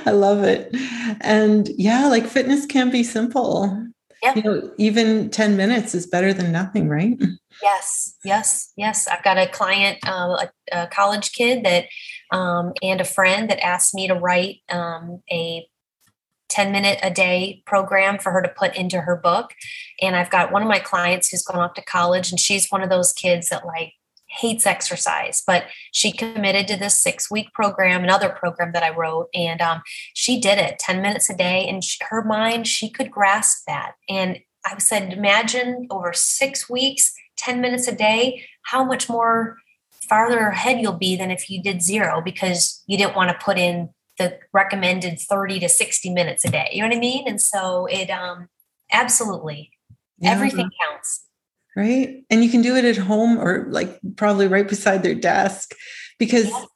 I 0.08 0.10
love 0.10 0.44
it. 0.44 0.76
And 1.22 1.70
yeah, 1.78 2.08
like 2.08 2.26
fitness 2.26 2.66
can 2.66 2.90
be 2.90 3.04
simple. 3.04 3.92
Yeah. 4.22 4.36
You 4.36 4.44
know, 4.44 4.72
even 4.78 5.30
10 5.32 5.58
minutes 5.58 5.96
is 5.96 6.06
better 6.06 6.32
than 6.34 6.52
nothing, 6.52 6.88
right? 6.88 7.20
Yes, 7.64 8.16
yes, 8.24 8.72
yes. 8.76 9.08
I've 9.08 9.24
got 9.24 9.38
a 9.38 9.48
client, 9.48 9.98
uh, 10.08 10.46
a, 10.72 10.84
a, 10.84 10.88
college 10.88 11.32
kid 11.32 11.66
that, 11.66 11.86
um, 12.32 12.74
and 12.82 13.02
a 13.02 13.06
friend 13.06 13.50
that 13.50 13.64
asked 13.66 13.94
me 13.96 14.08
to 14.08 14.14
write 14.14 14.62
um, 14.70 15.22
a 15.32 15.68
10 16.50 16.72
minute 16.72 17.00
a 17.02 17.10
day 17.10 17.64
program 17.66 18.20
for 18.20 18.32
her 18.32 18.42
to 18.42 18.50
put 18.50 18.76
into 18.76 19.02
her 19.02 19.16
book. 19.16 19.54
And 20.02 20.16
I've 20.16 20.30
got 20.30 20.52
one 20.52 20.62
of 20.62 20.68
my 20.68 20.80
clients 20.80 21.30
who's 21.30 21.44
gone 21.44 21.60
off 21.60 21.74
to 21.76 21.82
college 21.82 22.30
and 22.30 22.40
she's 22.40 22.70
one 22.70 22.84
of 22.84 22.90
those 22.90 23.14
kids 23.14 23.50
that 23.50 23.66
like 23.66 23.94
hates 24.32 24.66
exercise, 24.66 25.44
but 25.46 25.66
she 25.92 26.12
committed 26.12 26.68
to 26.68 26.78
this 26.78 27.00
six 27.00 27.30
week 27.30 27.54
program, 27.54 28.04
another 28.04 28.30
program 28.30 28.72
that 28.72 28.84
I 28.84 28.96
wrote, 28.96 29.28
and 29.34 29.62
um, 29.62 29.82
she 30.14 30.40
did 30.40 30.58
it 30.58 30.80
10 30.80 31.02
minutes 31.02 31.30
a 31.30 31.36
day. 31.36 31.68
And 31.68 31.84
she, 31.84 32.00
her 32.10 32.24
mind, 32.24 32.68
she 32.68 32.90
could 32.90 33.12
grasp 33.12 33.64
that. 33.68 33.94
And 34.10 34.40
I 34.66 34.78
said, 34.78 35.14
imagine 35.14 35.88
over 35.90 36.14
six 36.14 36.70
weeks, 36.70 37.14
10 37.38 37.62
minutes 37.62 37.88
a 37.88 37.96
day, 37.96 38.46
how 38.64 38.84
much 38.84 39.10
more 39.10 39.58
farther 40.08 40.48
ahead 40.48 40.80
you'll 40.82 40.94
be 40.94 41.16
than 41.16 41.32
if 41.32 41.50
you 41.50 41.62
did 41.62 41.82
zero 41.82 42.22
because 42.24 42.84
you 42.88 42.98
didn't 42.98 43.16
want 43.16 43.30
to 43.30 43.46
put 43.46 43.58
in 43.58 43.90
the 44.18 44.38
recommended 44.54 45.20
30 45.20 45.62
to 45.62 45.70
60 45.70 46.10
minutes 46.12 46.46
a 46.46 46.52
day. 46.52 46.70
You 46.72 46.82
know 46.82 46.90
what 46.90 46.98
I 46.98 47.00
mean? 47.00 47.28
And 47.28 47.42
so 47.42 47.86
it 47.88 48.10
um 48.10 48.50
absolutely 48.92 49.72
yeah. 50.20 50.32
everything 50.32 50.70
counts. 50.82 51.26
Right. 51.76 52.24
And 52.30 52.44
you 52.44 52.50
can 52.50 52.62
do 52.62 52.76
it 52.76 52.84
at 52.84 52.98
home 52.98 53.38
or 53.38 53.68
like 53.70 53.98
probably 54.18 54.48
right 54.48 54.68
beside 54.68 55.04
their 55.04 55.16
desk 55.16 55.74
because 56.20 56.48
yes. 56.48 56.68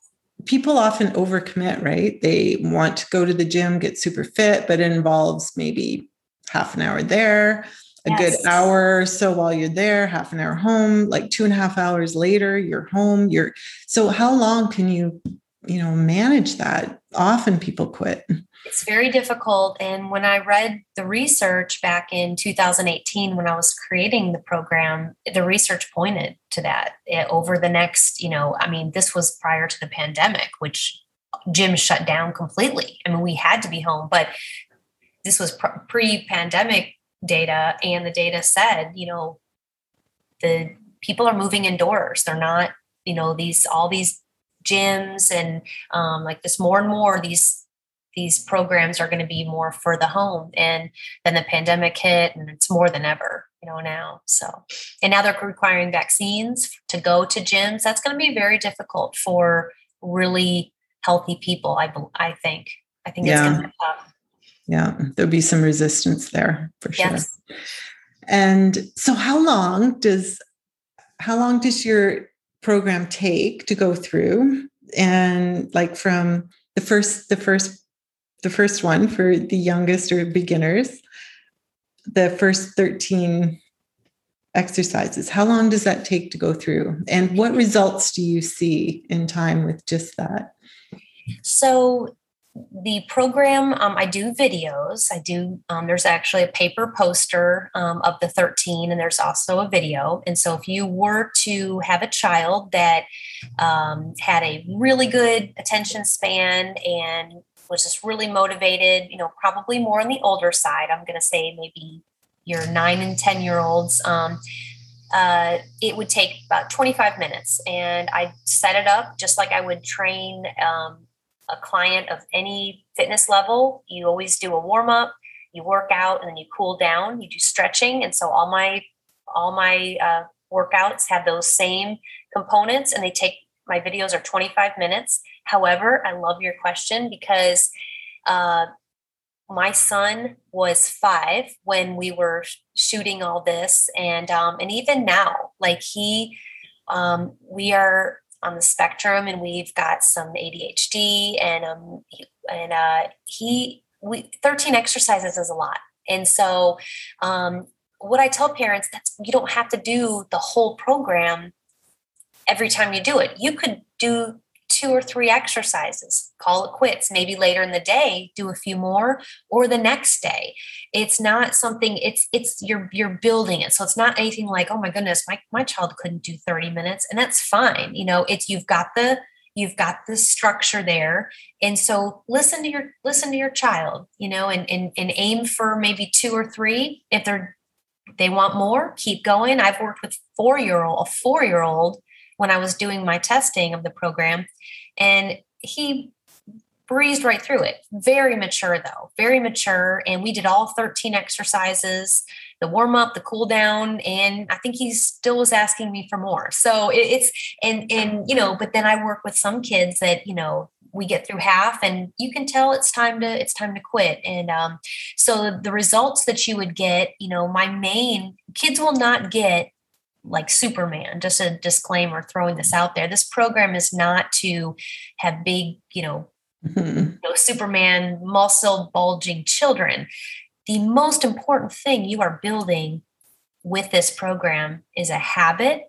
people 0.45 0.77
often 0.77 1.07
overcommit, 1.11 1.83
right? 1.83 2.21
They 2.21 2.57
want 2.61 2.97
to 2.97 3.07
go 3.11 3.25
to 3.25 3.33
the 3.33 3.43
gym, 3.43 3.79
get 3.79 3.97
super 3.97 4.23
fit, 4.23 4.67
but 4.67 4.79
it 4.79 4.91
involves 4.91 5.57
maybe 5.57 6.09
half 6.49 6.75
an 6.75 6.81
hour 6.81 7.03
there, 7.03 7.65
a 8.05 8.11
yes. 8.11 8.37
good 8.37 8.47
hour 8.47 8.99
or 8.99 9.05
so 9.05 9.33
while 9.33 9.53
you're 9.53 9.67
there, 9.67 10.07
half 10.07 10.31
an 10.31 10.39
hour 10.39 10.55
home, 10.55 11.09
like 11.09 11.29
two 11.29 11.43
and 11.43 11.51
a 11.51 11.57
half 11.57 11.77
hours 11.77 12.15
later, 12.15 12.57
you're 12.57 12.87
home. 12.87 13.27
You're 13.29 13.53
so 13.87 14.07
how 14.07 14.33
long 14.33 14.71
can 14.71 14.87
you 14.87 15.21
you 15.67 15.79
know 15.79 15.91
manage 15.91 16.57
that 16.57 16.99
often 17.13 17.59
people 17.59 17.87
quit. 17.87 18.25
It's 18.65 18.83
very 18.83 19.11
difficult 19.11 19.77
and 19.79 20.09
when 20.09 20.25
i 20.25 20.39
read 20.39 20.81
the 20.95 21.05
research 21.05 21.81
back 21.83 22.09
in 22.11 22.35
2018 22.35 23.35
when 23.35 23.47
i 23.47 23.55
was 23.55 23.75
creating 23.75 24.31
the 24.31 24.39
program 24.39 25.15
the 25.31 25.43
research 25.43 25.93
pointed 25.93 26.35
to 26.49 26.63
that 26.63 26.93
it, 27.05 27.27
over 27.29 27.59
the 27.59 27.69
next 27.69 28.19
you 28.23 28.27
know 28.27 28.55
i 28.59 28.67
mean 28.67 28.91
this 28.91 29.13
was 29.13 29.37
prior 29.39 29.67
to 29.67 29.79
the 29.79 29.87
pandemic 29.87 30.49
which 30.57 30.99
gyms 31.49 31.77
shut 31.77 32.05
down 32.05 32.33
completely. 32.33 32.99
I 33.05 33.09
mean 33.09 33.21
we 33.21 33.35
had 33.35 33.61
to 33.61 33.69
be 33.69 33.81
home 33.81 34.07
but 34.09 34.29
this 35.23 35.39
was 35.39 35.57
pre-pandemic 35.89 36.93
data 37.25 37.75
and 37.83 38.05
the 38.05 38.11
data 38.11 38.41
said 38.43 38.93
you 38.95 39.07
know 39.07 39.39
the 40.41 40.75
people 41.01 41.27
are 41.27 41.37
moving 41.37 41.65
indoors. 41.65 42.23
They're 42.23 42.37
not 42.37 42.71
you 43.05 43.13
know 43.13 43.33
these 43.33 43.65
all 43.65 43.89
these 43.89 44.21
gyms 44.65 45.31
and 45.31 45.61
um, 45.91 46.23
like 46.23 46.41
this 46.41 46.59
more 46.59 46.79
and 46.79 46.89
more 46.89 47.19
these 47.21 47.65
these 48.15 48.39
programs 48.39 49.01
are 49.01 49.09
going 49.09 49.19
to 49.21 49.27
be 49.27 49.43
more 49.43 49.71
for 49.71 49.97
the 49.97 50.07
home 50.07 50.49
and 50.55 50.89
then 51.25 51.33
the 51.33 51.43
pandemic 51.43 51.97
hit 51.97 52.33
and 52.35 52.49
it's 52.49 52.71
more 52.71 52.89
than 52.89 53.03
ever 53.03 53.45
you 53.65 53.71
know 53.71 53.79
now 53.79 54.21
so. 54.25 54.63
And 55.01 55.11
now 55.11 55.21
they're 55.21 55.37
requiring 55.41 55.91
vaccines 55.91 56.69
to 56.89 56.99
go 56.99 57.25
to 57.25 57.39
gyms. 57.39 57.81
That's 57.81 58.01
going 58.01 58.15
to 58.15 58.17
be 58.17 58.33
very 58.33 58.57
difficult 58.57 59.15
for 59.15 59.71
really 60.01 60.73
healthy 61.01 61.37
people 61.41 61.77
i 61.77 61.91
i 62.15 62.33
think. 62.33 62.67
I 63.05 63.11
think 63.11 63.27
yeah. 63.27 63.41
it's 63.41 63.49
going 63.49 63.61
to 63.61 63.67
be 63.67 63.73
tough. 63.81 64.13
Yeah 64.67 64.97
there'll 65.15 65.31
be 65.31 65.41
some 65.41 65.61
resistance 65.61 66.31
there 66.31 66.71
for 66.81 66.91
sure. 66.91 67.11
Yes. 67.11 67.39
and 68.27 68.91
so 68.95 69.13
how 69.13 69.43
long 69.43 69.99
does 69.99 70.39
how 71.19 71.37
long 71.37 71.59
does 71.59 71.85
your 71.85 72.29
program 72.65 73.07
take 73.07 73.67
to 73.67 73.75
go 73.75 73.93
through. 73.93 74.67
And 74.97 75.73
like 75.75 75.95
from 75.95 76.49
the 76.73 76.81
first 76.81 77.29
the 77.29 77.37
first 77.37 77.85
the 78.41 78.49
first 78.49 78.83
one 78.83 79.07
for 79.07 79.37
the 79.37 79.57
youngest 79.57 80.11
or 80.11 80.25
beginners 80.25 81.01
the 82.05 82.29
first 82.29 82.75
13 82.75 83.59
exercises 84.53 85.29
how 85.29 85.43
long 85.43 85.69
does 85.69 85.83
that 85.83 86.05
take 86.05 86.31
to 86.31 86.37
go 86.37 86.53
through? 86.53 87.01
And 87.07 87.37
what 87.37 87.53
results 87.53 88.11
do 88.11 88.21
you 88.23 88.41
see 88.41 89.05
in 89.09 89.27
time 89.27 89.63
with 89.63 89.85
just 89.85 90.17
that? 90.17 90.55
So 91.43 92.15
the 92.83 93.03
program 93.09 93.73
um, 93.73 93.95
i 93.97 94.05
do 94.05 94.31
videos. 94.31 95.11
I 95.11 95.19
do 95.19 95.59
um, 95.69 95.87
there's 95.87 96.05
actually 96.05 96.43
a 96.43 96.47
paper 96.47 96.93
poster 96.95 97.69
um, 97.75 98.01
of 98.03 98.15
the 98.21 98.29
13 98.29 98.91
and 98.91 98.99
there's 98.99 99.19
also 99.19 99.59
a 99.59 99.69
video. 99.69 100.23
And 100.25 100.37
so 100.37 100.53
if 100.53 100.67
you 100.67 100.85
were 100.85 101.31
to 101.43 101.79
have 101.79 102.01
a 102.01 102.07
child 102.07 102.71
that 102.71 103.05
um, 103.59 104.13
had 104.19 104.43
a 104.43 104.65
really 104.69 105.07
good 105.07 105.53
attention 105.57 106.05
span 106.05 106.75
and 106.85 107.43
was 107.69 107.83
just 107.83 108.03
really 108.03 108.27
motivated 108.27 109.09
you 109.09 109.17
know 109.17 109.31
probably 109.39 109.79
more 109.79 109.99
on 109.99 110.07
the 110.07 110.19
older 110.21 110.51
side 110.51 110.89
i'm 110.91 111.03
going 111.03 111.19
to 111.19 111.25
say 111.25 111.55
maybe 111.59 112.03
your 112.43 112.65
nine 112.67 113.01
and 113.01 113.17
ten 113.17 113.41
year 113.41 113.59
olds 113.59 114.01
um, 114.05 114.39
uh, 115.13 115.59
it 115.81 115.95
would 115.95 116.09
take 116.09 116.35
about 116.45 116.69
25 116.69 117.17
minutes. 117.17 117.59
And 117.67 118.09
i 118.11 118.33
set 118.45 118.75
it 118.75 118.87
up 118.87 119.17
just 119.17 119.37
like 119.37 119.51
i 119.51 119.61
would 119.61 119.83
train 119.83 120.45
um, 120.61 121.07
a 121.49 121.57
client 121.61 122.09
of 122.09 122.19
any 122.33 122.85
fitness 122.95 123.29
level, 123.29 123.83
you 123.87 124.07
always 124.07 124.39
do 124.39 124.53
a 124.53 124.59
warm 124.59 124.89
up, 124.89 125.15
you 125.53 125.63
work 125.63 125.89
out, 125.91 126.21
and 126.21 126.29
then 126.29 126.37
you 126.37 126.45
cool 126.55 126.77
down. 126.77 127.21
You 127.21 127.29
do 127.29 127.39
stretching, 127.39 128.03
and 128.03 128.13
so 128.13 128.29
all 128.29 128.49
my 128.49 128.83
all 129.33 129.55
my 129.55 129.97
uh, 130.01 130.23
workouts 130.51 131.09
have 131.09 131.25
those 131.25 131.51
same 131.51 131.97
components, 132.35 132.93
and 132.93 133.03
they 133.03 133.11
take 133.11 133.35
my 133.67 133.79
videos 133.79 134.13
are 134.13 134.21
25 134.21 134.71
minutes. 134.77 135.21
However, 135.45 136.05
I 136.05 136.13
love 136.13 136.41
your 136.41 136.53
question 136.61 137.09
because 137.09 137.69
uh, 138.27 138.67
my 139.49 139.71
son 139.71 140.35
was 140.51 140.89
five 140.89 141.45
when 141.63 141.95
we 141.95 142.11
were 142.11 142.43
shooting 142.75 143.23
all 143.23 143.41
this, 143.41 143.89
and 143.97 144.29
um, 144.31 144.57
and 144.59 144.71
even 144.71 145.05
now, 145.05 145.51
like 145.59 145.81
he, 145.81 146.37
um, 146.87 147.37
we 147.49 147.73
are 147.73 148.19
on 148.45 148.55
the 148.55 148.61
spectrum 148.61 149.27
and 149.27 149.41
we've 149.41 149.73
got 149.73 150.03
some 150.03 150.29
ADHD 150.29 151.41
and 151.41 151.65
um 151.65 152.03
and 152.51 152.71
uh 152.71 153.07
he 153.25 153.83
we 154.01 154.29
13 154.43 154.75
exercises 154.75 155.37
is 155.37 155.49
a 155.49 155.55
lot. 155.55 155.79
And 156.07 156.27
so 156.27 156.77
um 157.21 157.67
what 157.99 158.19
I 158.19 158.27
tell 158.27 158.53
parents 158.53 158.87
that's 158.91 159.15
you 159.23 159.31
don't 159.31 159.51
have 159.51 159.69
to 159.69 159.77
do 159.77 160.25
the 160.31 160.37
whole 160.37 160.75
program 160.75 161.53
every 162.47 162.69
time 162.69 162.93
you 162.93 163.01
do 163.01 163.19
it. 163.19 163.31
You 163.37 163.53
could 163.53 163.81
do 163.99 164.39
two 164.69 164.89
or 164.89 165.01
three 165.01 165.29
exercises, 165.29 166.31
call 166.39 166.65
it 166.65 166.71
quits. 166.73 167.11
Maybe 167.11 167.35
later 167.35 167.61
in 167.61 167.71
the 167.71 167.79
day, 167.79 168.31
do 168.35 168.49
a 168.49 168.55
few 168.55 168.75
more, 168.75 169.21
or 169.49 169.67
the 169.67 169.77
next 169.77 170.21
day. 170.21 170.55
It's 170.93 171.19
not 171.19 171.55
something, 171.55 171.97
it's 171.97 172.27
it's 172.33 172.61
you're 172.61 172.89
you're 172.91 173.19
building 173.21 173.61
it. 173.61 173.73
So 173.73 173.83
it's 173.83 173.97
not 173.97 174.19
anything 174.19 174.47
like, 174.47 174.69
oh 174.71 174.77
my 174.77 174.89
goodness, 174.89 175.23
my, 175.27 175.39
my 175.51 175.63
child 175.63 175.95
couldn't 175.97 176.23
do 176.23 176.37
30 176.45 176.71
minutes. 176.71 177.07
And 177.09 177.17
that's 177.17 177.41
fine. 177.41 177.95
You 177.95 178.05
know, 178.05 178.25
it's 178.27 178.49
you've 178.49 178.67
got 178.67 178.87
the 178.95 179.19
you've 179.55 179.77
got 179.77 179.99
the 180.05 180.17
structure 180.17 180.83
there 180.83 181.31
and 181.61 181.79
so 181.79 182.23
listen 182.27 182.61
to 182.61 182.69
your 182.69 182.91
listen 183.03 183.31
to 183.31 183.37
your 183.37 183.49
child 183.49 184.05
you 184.17 184.29
know 184.29 184.49
and, 184.49 184.69
and 184.69 184.91
and 184.97 185.11
aim 185.15 185.45
for 185.45 185.77
maybe 185.77 186.11
two 186.13 186.31
or 186.31 186.45
three 186.45 187.03
if 187.09 187.23
they're 187.23 187.57
they 188.17 188.29
want 188.29 188.55
more 188.55 188.93
keep 188.97 189.23
going 189.23 189.59
i've 189.59 189.79
worked 189.79 190.01
with 190.01 190.17
four 190.35 190.59
year 190.59 190.83
old 190.83 191.07
a 191.07 191.09
four 191.09 191.43
year 191.43 191.61
old 191.61 192.01
when 192.37 192.51
i 192.51 192.57
was 192.57 192.75
doing 192.75 193.05
my 193.05 193.17
testing 193.17 193.73
of 193.73 193.83
the 193.83 193.89
program 193.89 194.45
and 194.97 195.37
he 195.59 196.11
breezed 196.87 197.23
right 197.23 197.41
through 197.41 197.63
it 197.63 197.77
very 197.91 198.35
mature 198.35 198.77
though 198.77 199.09
very 199.17 199.39
mature 199.39 200.03
and 200.05 200.21
we 200.21 200.31
did 200.31 200.45
all 200.45 200.73
13 200.75 201.13
exercises 201.15 202.23
the 202.61 202.67
warm 202.67 202.95
up, 202.95 203.13
the 203.13 203.19
cool 203.19 203.45
down, 203.45 203.99
and 204.01 204.47
I 204.49 204.57
think 204.57 204.75
he 204.75 204.93
still 204.93 205.37
was 205.37 205.51
asking 205.51 205.91
me 205.91 206.07
for 206.09 206.17
more. 206.17 206.51
So 206.51 206.89
it, 206.89 206.97
it's 206.97 207.31
and 207.61 207.91
and 207.91 208.23
you 208.27 208.35
know, 208.35 208.55
but 208.57 208.73
then 208.73 208.85
I 208.85 209.03
work 209.03 209.21
with 209.23 209.35
some 209.35 209.61
kids 209.61 209.99
that 209.99 210.25
you 210.25 210.33
know 210.33 210.69
we 210.93 211.05
get 211.05 211.27
through 211.27 211.39
half 211.39 211.83
and 211.83 212.13
you 212.17 212.31
can 212.31 212.45
tell 212.45 212.71
it's 212.71 212.91
time 212.91 213.19
to 213.19 213.27
it's 213.27 213.53
time 213.53 213.75
to 213.75 213.81
quit 213.81 214.21
and 214.23 214.49
um, 214.49 214.79
so 215.17 215.59
the 215.61 215.71
results 215.71 216.23
that 216.23 216.47
you 216.47 216.55
would 216.55 216.73
get 216.73 217.09
you 217.19 217.27
know 217.27 217.49
my 217.49 217.67
main 217.67 218.37
kids 218.53 218.79
will 218.79 218.93
not 218.93 219.29
get 219.29 219.71
like 220.27 220.49
superman 220.49 221.19
just 221.19 221.39
a 221.39 221.57
disclaimer 221.57 222.23
throwing 222.23 222.55
this 222.55 222.73
out 222.73 222.95
there 222.95 223.07
this 223.07 223.23
program 223.23 223.75
is 223.75 223.93
not 223.93 224.31
to 224.31 224.75
have 225.17 225.43
big 225.43 225.77
you 225.93 226.01
know, 226.01 226.27
mm-hmm. 226.65 226.97
you 226.97 227.19
know 227.23 227.35
superman 227.35 228.19
muscle 228.23 228.89
bulging 228.93 229.43
children 229.45 230.07
the 230.67 230.79
most 230.79 231.23
important 231.23 231.71
thing 231.71 232.05
you 232.05 232.21
are 232.21 232.39
building 232.41 233.03
with 233.63 233.91
this 233.91 234.11
program 234.11 234.83
is 234.95 235.09
a 235.09 235.17
habit. 235.17 235.83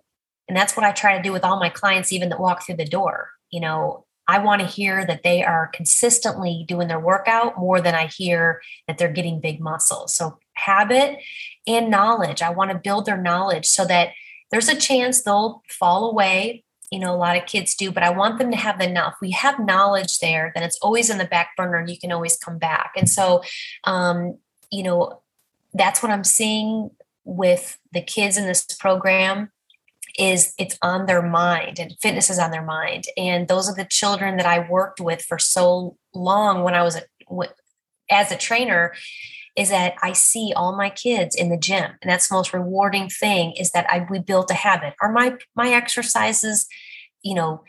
And 0.48 0.56
that's 0.56 0.76
what 0.76 0.86
I 0.86 0.92
try 0.92 1.16
to 1.16 1.22
do 1.22 1.32
with 1.32 1.44
all 1.44 1.60
my 1.60 1.68
clients, 1.68 2.12
even 2.12 2.30
that 2.30 2.40
walk 2.40 2.64
through 2.64 2.76
the 2.76 2.84
door. 2.84 3.30
You 3.50 3.60
know, 3.60 4.06
I 4.26 4.38
want 4.38 4.60
to 4.60 4.66
hear 4.66 5.04
that 5.04 5.22
they 5.22 5.44
are 5.44 5.70
consistently 5.72 6.64
doing 6.66 6.88
their 6.88 6.98
workout 6.98 7.58
more 7.58 7.80
than 7.80 7.94
I 7.94 8.06
hear 8.06 8.60
that 8.88 8.98
they're 8.98 9.12
getting 9.12 9.40
big 9.40 9.60
muscles. 9.60 10.14
So, 10.14 10.38
habit 10.54 11.18
and 11.66 11.90
knowledge. 11.90 12.40
I 12.40 12.50
want 12.50 12.70
to 12.70 12.78
build 12.78 13.04
their 13.04 13.20
knowledge 13.20 13.66
so 13.66 13.84
that 13.84 14.10
there's 14.50 14.68
a 14.68 14.76
chance 14.76 15.22
they'll 15.22 15.62
fall 15.68 16.10
away. 16.10 16.64
You 16.90 17.00
know, 17.00 17.14
a 17.14 17.16
lot 17.16 17.36
of 17.36 17.46
kids 17.46 17.74
do, 17.74 17.90
but 17.90 18.04
I 18.04 18.10
want 18.10 18.38
them 18.38 18.50
to 18.52 18.56
have 18.56 18.80
enough. 18.80 19.14
We 19.20 19.32
have 19.32 19.58
knowledge 19.58 20.18
there, 20.20 20.52
then 20.54 20.62
it's 20.62 20.78
always 20.80 21.10
in 21.10 21.18
the 21.18 21.24
back 21.24 21.56
burner 21.56 21.78
and 21.78 21.90
you 21.90 21.98
can 21.98 22.12
always 22.12 22.36
come 22.36 22.58
back. 22.58 22.92
And 22.96 23.10
so, 23.10 23.42
um, 23.84 24.38
you 24.70 24.84
know, 24.84 25.20
that's 25.74 26.02
what 26.02 26.12
I'm 26.12 26.24
seeing 26.24 26.90
with 27.24 27.78
the 27.92 28.00
kids 28.00 28.36
in 28.36 28.46
this 28.46 28.64
program 28.78 29.50
is 30.18 30.54
it's 30.58 30.78
on 30.80 31.06
their 31.06 31.22
mind 31.22 31.78
and 31.78 31.92
fitness 32.00 32.30
is 32.30 32.38
on 32.38 32.50
their 32.50 32.64
mind 32.64 33.04
and 33.16 33.48
those 33.48 33.68
are 33.68 33.74
the 33.74 33.84
children 33.84 34.36
that 34.36 34.46
i 34.46 34.66
worked 34.70 35.00
with 35.00 35.20
for 35.20 35.38
so 35.38 35.96
long 36.14 36.62
when 36.62 36.74
i 36.74 36.82
was 36.82 36.96
a, 36.96 37.02
as 38.10 38.32
a 38.32 38.36
trainer 38.36 38.94
is 39.56 39.70
that 39.70 39.94
i 40.02 40.12
see 40.12 40.52
all 40.54 40.76
my 40.76 40.90
kids 40.90 41.34
in 41.34 41.48
the 41.48 41.56
gym 41.56 41.92
and 42.02 42.10
that's 42.10 42.28
the 42.28 42.34
most 42.34 42.52
rewarding 42.52 43.08
thing 43.08 43.52
is 43.52 43.70
that 43.70 43.86
i 43.90 44.06
we 44.10 44.18
built 44.18 44.50
a 44.50 44.54
habit. 44.54 44.94
Are 45.02 45.12
my 45.12 45.36
my 45.54 45.70
exercises 45.70 46.66
you 47.22 47.34
know 47.34 47.64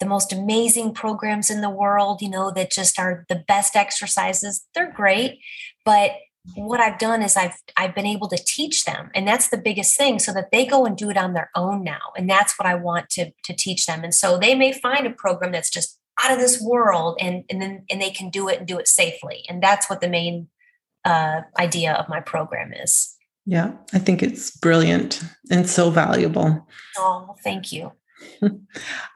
the 0.00 0.06
most 0.06 0.32
amazing 0.32 0.92
programs 0.94 1.50
in 1.50 1.60
the 1.60 1.70
world 1.70 2.22
you 2.22 2.28
know 2.28 2.50
that 2.50 2.72
just 2.72 2.98
are 2.98 3.24
the 3.28 3.44
best 3.46 3.76
exercises? 3.76 4.66
They're 4.74 4.92
great 4.92 5.40
but 5.84 6.12
what 6.56 6.80
I've 6.80 6.98
done 6.98 7.22
is 7.22 7.36
I've 7.36 7.56
I've 7.76 7.94
been 7.94 8.06
able 8.06 8.28
to 8.28 8.36
teach 8.36 8.84
them 8.84 9.10
and 9.14 9.26
that's 9.26 9.48
the 9.48 9.56
biggest 9.56 9.96
thing 9.96 10.18
so 10.18 10.32
that 10.32 10.50
they 10.50 10.66
go 10.66 10.84
and 10.84 10.96
do 10.96 11.10
it 11.10 11.16
on 11.16 11.34
their 11.34 11.50
own 11.54 11.84
now 11.84 12.12
and 12.16 12.28
that's 12.28 12.58
what 12.58 12.66
I 12.66 12.74
want 12.74 13.10
to 13.10 13.30
to 13.44 13.54
teach 13.54 13.86
them. 13.86 14.02
And 14.02 14.14
so 14.14 14.38
they 14.38 14.54
may 14.54 14.72
find 14.72 15.06
a 15.06 15.10
program 15.10 15.52
that's 15.52 15.70
just 15.70 15.98
out 16.22 16.32
of 16.32 16.38
this 16.38 16.60
world 16.60 17.16
and 17.20 17.44
and 17.48 17.62
then 17.62 17.84
and 17.90 18.02
they 18.02 18.10
can 18.10 18.28
do 18.28 18.48
it 18.48 18.58
and 18.58 18.66
do 18.66 18.78
it 18.78 18.88
safely 18.88 19.44
and 19.48 19.62
that's 19.62 19.88
what 19.88 20.00
the 20.00 20.08
main 20.08 20.48
uh, 21.04 21.42
idea 21.58 21.94
of 21.94 22.08
my 22.08 22.20
program 22.20 22.72
is 22.72 23.16
yeah 23.46 23.72
I 23.92 23.98
think 23.98 24.22
it's 24.22 24.56
brilliant 24.56 25.22
and 25.50 25.68
so 25.68 25.90
valuable 25.90 26.66
oh 26.96 27.36
thank 27.42 27.72
you 27.72 27.92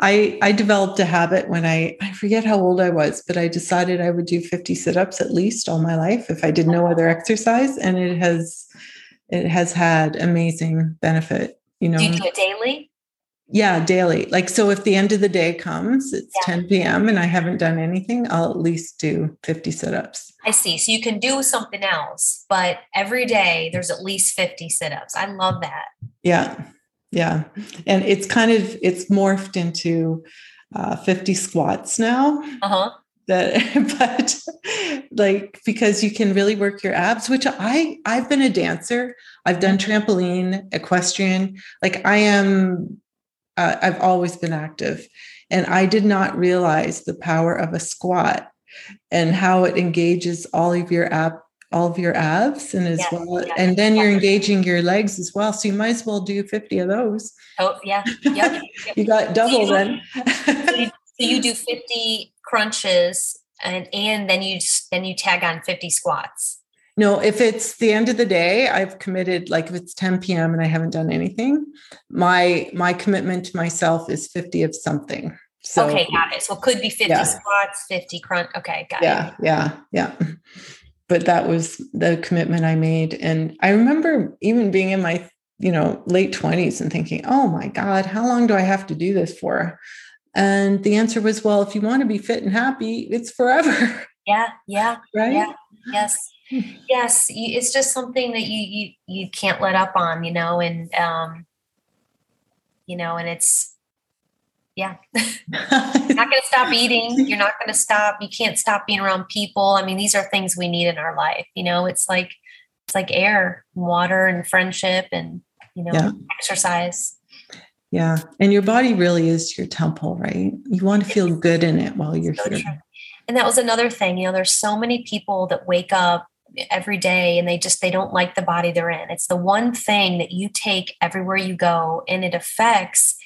I 0.01 0.39
I 0.43 0.53
developed 0.53 0.99
a 0.99 1.05
habit 1.05 1.49
when 1.49 1.65
I 1.65 1.97
I 2.01 2.13
forget 2.13 2.45
how 2.45 2.59
old 2.59 2.81
I 2.81 2.91
was, 2.91 3.23
but 3.27 3.37
I 3.37 3.49
decided 3.49 4.01
I 4.01 4.11
would 4.11 4.27
do 4.27 4.41
50 4.41 4.75
sit-ups 4.75 5.21
at 5.21 5.33
least 5.33 5.69
all 5.69 5.81
my 5.81 5.97
life 5.97 6.31
if 6.31 6.45
I 6.45 6.51
did 6.51 6.67
no 6.67 6.87
other 6.87 7.09
exercise 7.17 7.77
and 7.79 7.99
it 7.99 8.19
has 8.19 8.67
it 9.29 9.47
has 9.47 9.73
had 9.73 10.17
amazing 10.17 10.97
benefit, 11.01 11.61
you 11.81 11.89
know. 11.89 11.99
Do 11.99 12.05
you 12.05 12.13
do 12.13 12.25
it 12.25 12.35
daily? 12.35 12.91
Yeah, 13.49 13.85
daily. 13.85 14.27
Like 14.27 14.49
so 14.49 14.71
if 14.71 14.85
the 14.85 14.97
end 14.97 15.13
of 15.13 15.21
the 15.21 15.29
day 15.29 15.55
comes, 15.55 16.13
it's 16.13 16.35
yeah. 16.47 16.55
10 16.55 16.69
p.m. 16.69 17.09
and 17.09 17.19
I 17.19 17.27
haven't 17.27 17.59
done 17.59 17.79
anything, 17.79 18.31
I'll 18.31 18.51
at 18.51 18.59
least 18.59 18.99
do 18.99 19.37
50 19.45 19.71
sit-ups. 19.71 20.33
I 20.45 20.51
see. 20.51 20.79
So 20.79 20.93
you 20.93 21.01
can 21.01 21.19
do 21.19 21.43
something 21.43 21.83
else, 21.83 22.45
but 22.49 22.79
every 22.95 23.25
day 23.25 23.71
there's 23.73 23.91
at 23.91 24.03
least 24.03 24.35
50 24.35 24.69
sit-ups. 24.69 25.15
I 25.15 25.27
love 25.27 25.61
that. 25.61 25.87
Yeah 26.23 26.65
yeah 27.11 27.45
and 27.87 28.05
it's 28.05 28.27
kind 28.27 28.51
of 28.51 28.77
it's 28.83 29.07
morphed 29.07 29.57
into 29.57 30.25
uh, 30.75 30.97
50 30.97 31.35
squats 31.35 31.99
now 31.99 32.43
uh-huh 32.63 32.91
that 33.29 33.55
but 33.99 34.39
like 35.11 35.61
because 35.65 36.03
you 36.03 36.11
can 36.11 36.35
really 36.35 36.57
work 36.57 36.83
your 36.83 36.95
abs 36.95 37.29
which 37.29 37.47
i 37.47 37.97
i've 38.05 38.29
been 38.29 38.43
a 38.43 38.51
dancer 38.51 39.15
i've 39.47 39.61
done 39.61 39.79
trampoline 39.79 40.67
equestrian 40.73 41.57
like 41.83 42.05
i 42.05 42.17
am 42.17 43.01
uh, 43.57 43.77
i've 43.83 44.01
always 44.01 44.37
been 44.37 44.53
active. 44.53 45.07
And 45.51 45.67
i 45.67 45.87
did 45.87 46.05
not 46.05 46.37
realize 46.37 47.05
the 47.05 47.15
power 47.15 47.55
of 47.55 47.73
a 47.73 47.81
squat 47.81 48.51
and 49.11 49.35
how 49.35 49.65
it 49.65 49.77
engages 49.77 50.47
all 50.47 50.73
of 50.73 50.91
your 50.91 51.13
ab 51.13 51.35
all 51.73 51.89
of 51.89 51.99
your 51.99 52.17
abs 52.17 52.75
and 52.75 52.87
as 52.87 52.99
yes, 52.99 53.13
well 53.13 53.45
yes, 53.45 53.55
and 53.59 53.77
then 53.77 53.95
yes. 53.95 54.03
you're 54.03 54.13
engaging 54.13 54.63
your 54.63 54.83
legs 54.83 55.19
as 55.19 55.33
well. 55.35 55.53
So 55.53 55.69
you 55.69 55.75
might 55.75 55.89
as 55.89 56.07
well 56.07 56.21
do 56.21 56.43
50 56.45 56.79
of 56.79 56.89
those. 56.89 57.33
Oh 57.59 57.79
yeah 57.85 58.05
yep. 58.23 58.63
you 58.97 59.05
got 59.05 59.35
double 59.35 59.67
so 59.67 59.73
then. 59.73 60.01
so, 60.45 60.75
you, 60.75 60.87
so 60.87 60.93
you 61.19 61.43
do 61.43 61.55
50 61.55 62.33
crunches 62.45 63.39
and 63.65 63.89
and 63.93 64.31
then 64.31 64.43
you 64.43 64.61
then 64.91 65.05
you 65.05 65.15
tag 65.15 65.43
on 65.43 65.63
50 65.63 65.91
squats 65.91 66.61
no 66.97 67.21
if 67.21 67.41
it's 67.41 67.77
the 67.77 67.93
end 67.93 68.09
of 68.09 68.17
the 68.17 68.27
day 68.27 68.69
i've 68.69 68.99
committed 68.99 69.51
like 69.51 69.69
if 69.69 69.75
it's 69.75 69.95
10 69.95 70.21
p.m 70.21 70.53
and 70.53 70.63
i 70.63 70.67
haven't 70.67 70.91
done 70.91 71.11
anything 71.11 71.65
my 72.11 72.71
my 72.73 72.93
commitment 72.93 73.45
to 73.47 73.57
myself 73.57 74.11
is 74.11 74.29
50 74.29 74.63
of 74.63 74.75
something 74.75 75.37
so 75.63 75.89
okay 75.89 76.07
got 76.11 76.33
it 76.33 76.43
so 76.43 76.55
it 76.55 76.61
could 76.61 76.81
be 76.81 76.91
50 76.91 77.09
yeah. 77.09 77.23
squats 77.23 77.85
50 77.89 78.21
crunch 78.21 78.51
okay 78.57 78.87
got 78.91 79.03
yeah, 79.03 79.29
it 79.29 79.35
yeah 79.43 79.71
yeah 79.93 80.13
yeah 80.21 80.27
but 81.09 81.27
that 81.27 81.49
was 81.49 81.79
the 81.93 82.19
commitment 82.23 82.65
I 82.65 82.75
made. 82.75 83.15
And 83.15 83.57
I 83.61 83.71
remember 83.71 84.37
even 84.41 84.71
being 84.71 84.91
in 84.91 85.03
my, 85.03 85.29
you 85.59 85.71
know, 85.71 86.03
late 86.07 86.33
20s 86.33 86.81
and 86.81 86.91
thinking, 86.91 87.25
oh 87.27 87.47
my 87.47 87.69
God, 87.69 88.07
how 88.07 88.27
long 88.27 88.47
do 88.47 88.55
I 88.55 88.61
have 88.61 88.87
to 88.89 88.95
do 88.95 89.15
this 89.15 89.39
for? 89.39 89.79
And 90.35 90.83
the 90.83 90.97
answer 90.97 91.21
was, 91.21 91.45
well, 91.45 91.63
if 91.63 91.75
you 91.75 91.81
want 91.81 92.03
to 92.03 92.07
be 92.07 92.19
fit 92.19 92.43
and 92.43 92.53
happy, 92.53 93.09
it's 93.11 93.31
forever. 93.31 94.05
Yeah, 94.27 94.49
yeah, 94.67 94.97
right. 95.15 95.33
Yeah, 95.33 95.53
yes, 95.93 96.19
yes. 96.51 97.27
It's 97.29 97.73
just 97.73 97.93
something 97.93 98.33
that 98.33 98.43
you 98.43 98.61
you 98.61 98.93
you 99.07 99.31
can't 99.31 99.61
let 99.61 99.75
up 99.75 99.93
on, 99.97 100.25
you 100.25 100.33
know, 100.33 100.61
and 100.61 100.93
um, 100.95 101.47
you 102.87 102.97
know, 102.97 103.17
and 103.17 103.29
it's 103.29 103.77
yeah. 104.77 104.97
You're 105.15 106.15
not 106.15 106.31
going 106.31 106.41
to 106.41 106.47
stop 106.47 106.73
eating. 106.73 107.27
You're 107.27 107.39
not 107.39 107.55
going 107.59 107.73
to 107.73 107.79
stop. 107.79 108.19
You 108.21 108.29
can't 108.29 108.59
stop 108.59 108.87
being 108.87 109.01
around 109.01 109.29
people. 109.29 109.71
I 109.71 109.85
mean, 109.85 109.97
these 109.97 110.15
are 110.15 110.25
things 110.25 110.55
we 110.57 110.69
need 110.69 110.87
in 110.87 110.99
our 110.99 111.17
life. 111.17 111.47
You 111.55 111.65
know, 111.65 111.87
it's 111.87 112.09
like 112.09 112.33
it's 112.87 112.95
like 112.95 113.11
air, 113.11 113.65
and 113.75 113.85
water, 113.85 114.27
and 114.27 114.47
friendship, 114.47 115.07
and 115.11 115.41
you 115.75 115.83
know, 115.83 115.93
yeah. 115.93 116.11
exercise. 116.39 117.17
Yeah, 117.91 118.19
and 118.39 118.53
your 118.53 118.63
body 118.63 118.93
really 118.93 119.29
is 119.29 119.57
your 119.57 119.67
temple, 119.67 120.17
right? 120.17 120.53
You 120.67 120.85
want 120.85 121.05
to 121.05 121.09
feel 121.09 121.35
good 121.35 121.65
in 121.65 121.79
it 121.79 121.97
while 121.97 122.17
you're 122.17 122.35
so 122.35 122.51
here. 122.51 122.61
True. 122.61 122.73
And 123.29 123.37
that 123.37 123.47
was 123.47 123.59
another 123.59 123.89
thing. 123.91 124.19
You 124.19 124.27
know, 124.27 124.33
there's 124.33 124.53
so 124.53 124.77
many 124.77 125.05
people 125.05 125.47
that 125.49 125.67
wake 125.67 125.93
up 125.93 126.27
every 126.71 126.99
day 126.99 127.39
and 127.39 127.47
they 127.47 127.59
just 127.59 127.81
they 127.81 127.91
don't 127.91 128.13
like 128.13 128.35
the 128.35 128.43
body 128.43 128.73
they're 128.73 128.91
in. 128.91 129.11
It's 129.11 129.27
the 129.27 129.37
one 129.37 129.73
thing 129.73 130.19
that 130.19 130.33
you 130.33 130.49
take 130.49 130.97
everywhere 131.01 131.37
you 131.37 131.55
go, 131.55 132.03
and 132.09 132.25
it 132.25 132.35
affects 132.35 133.17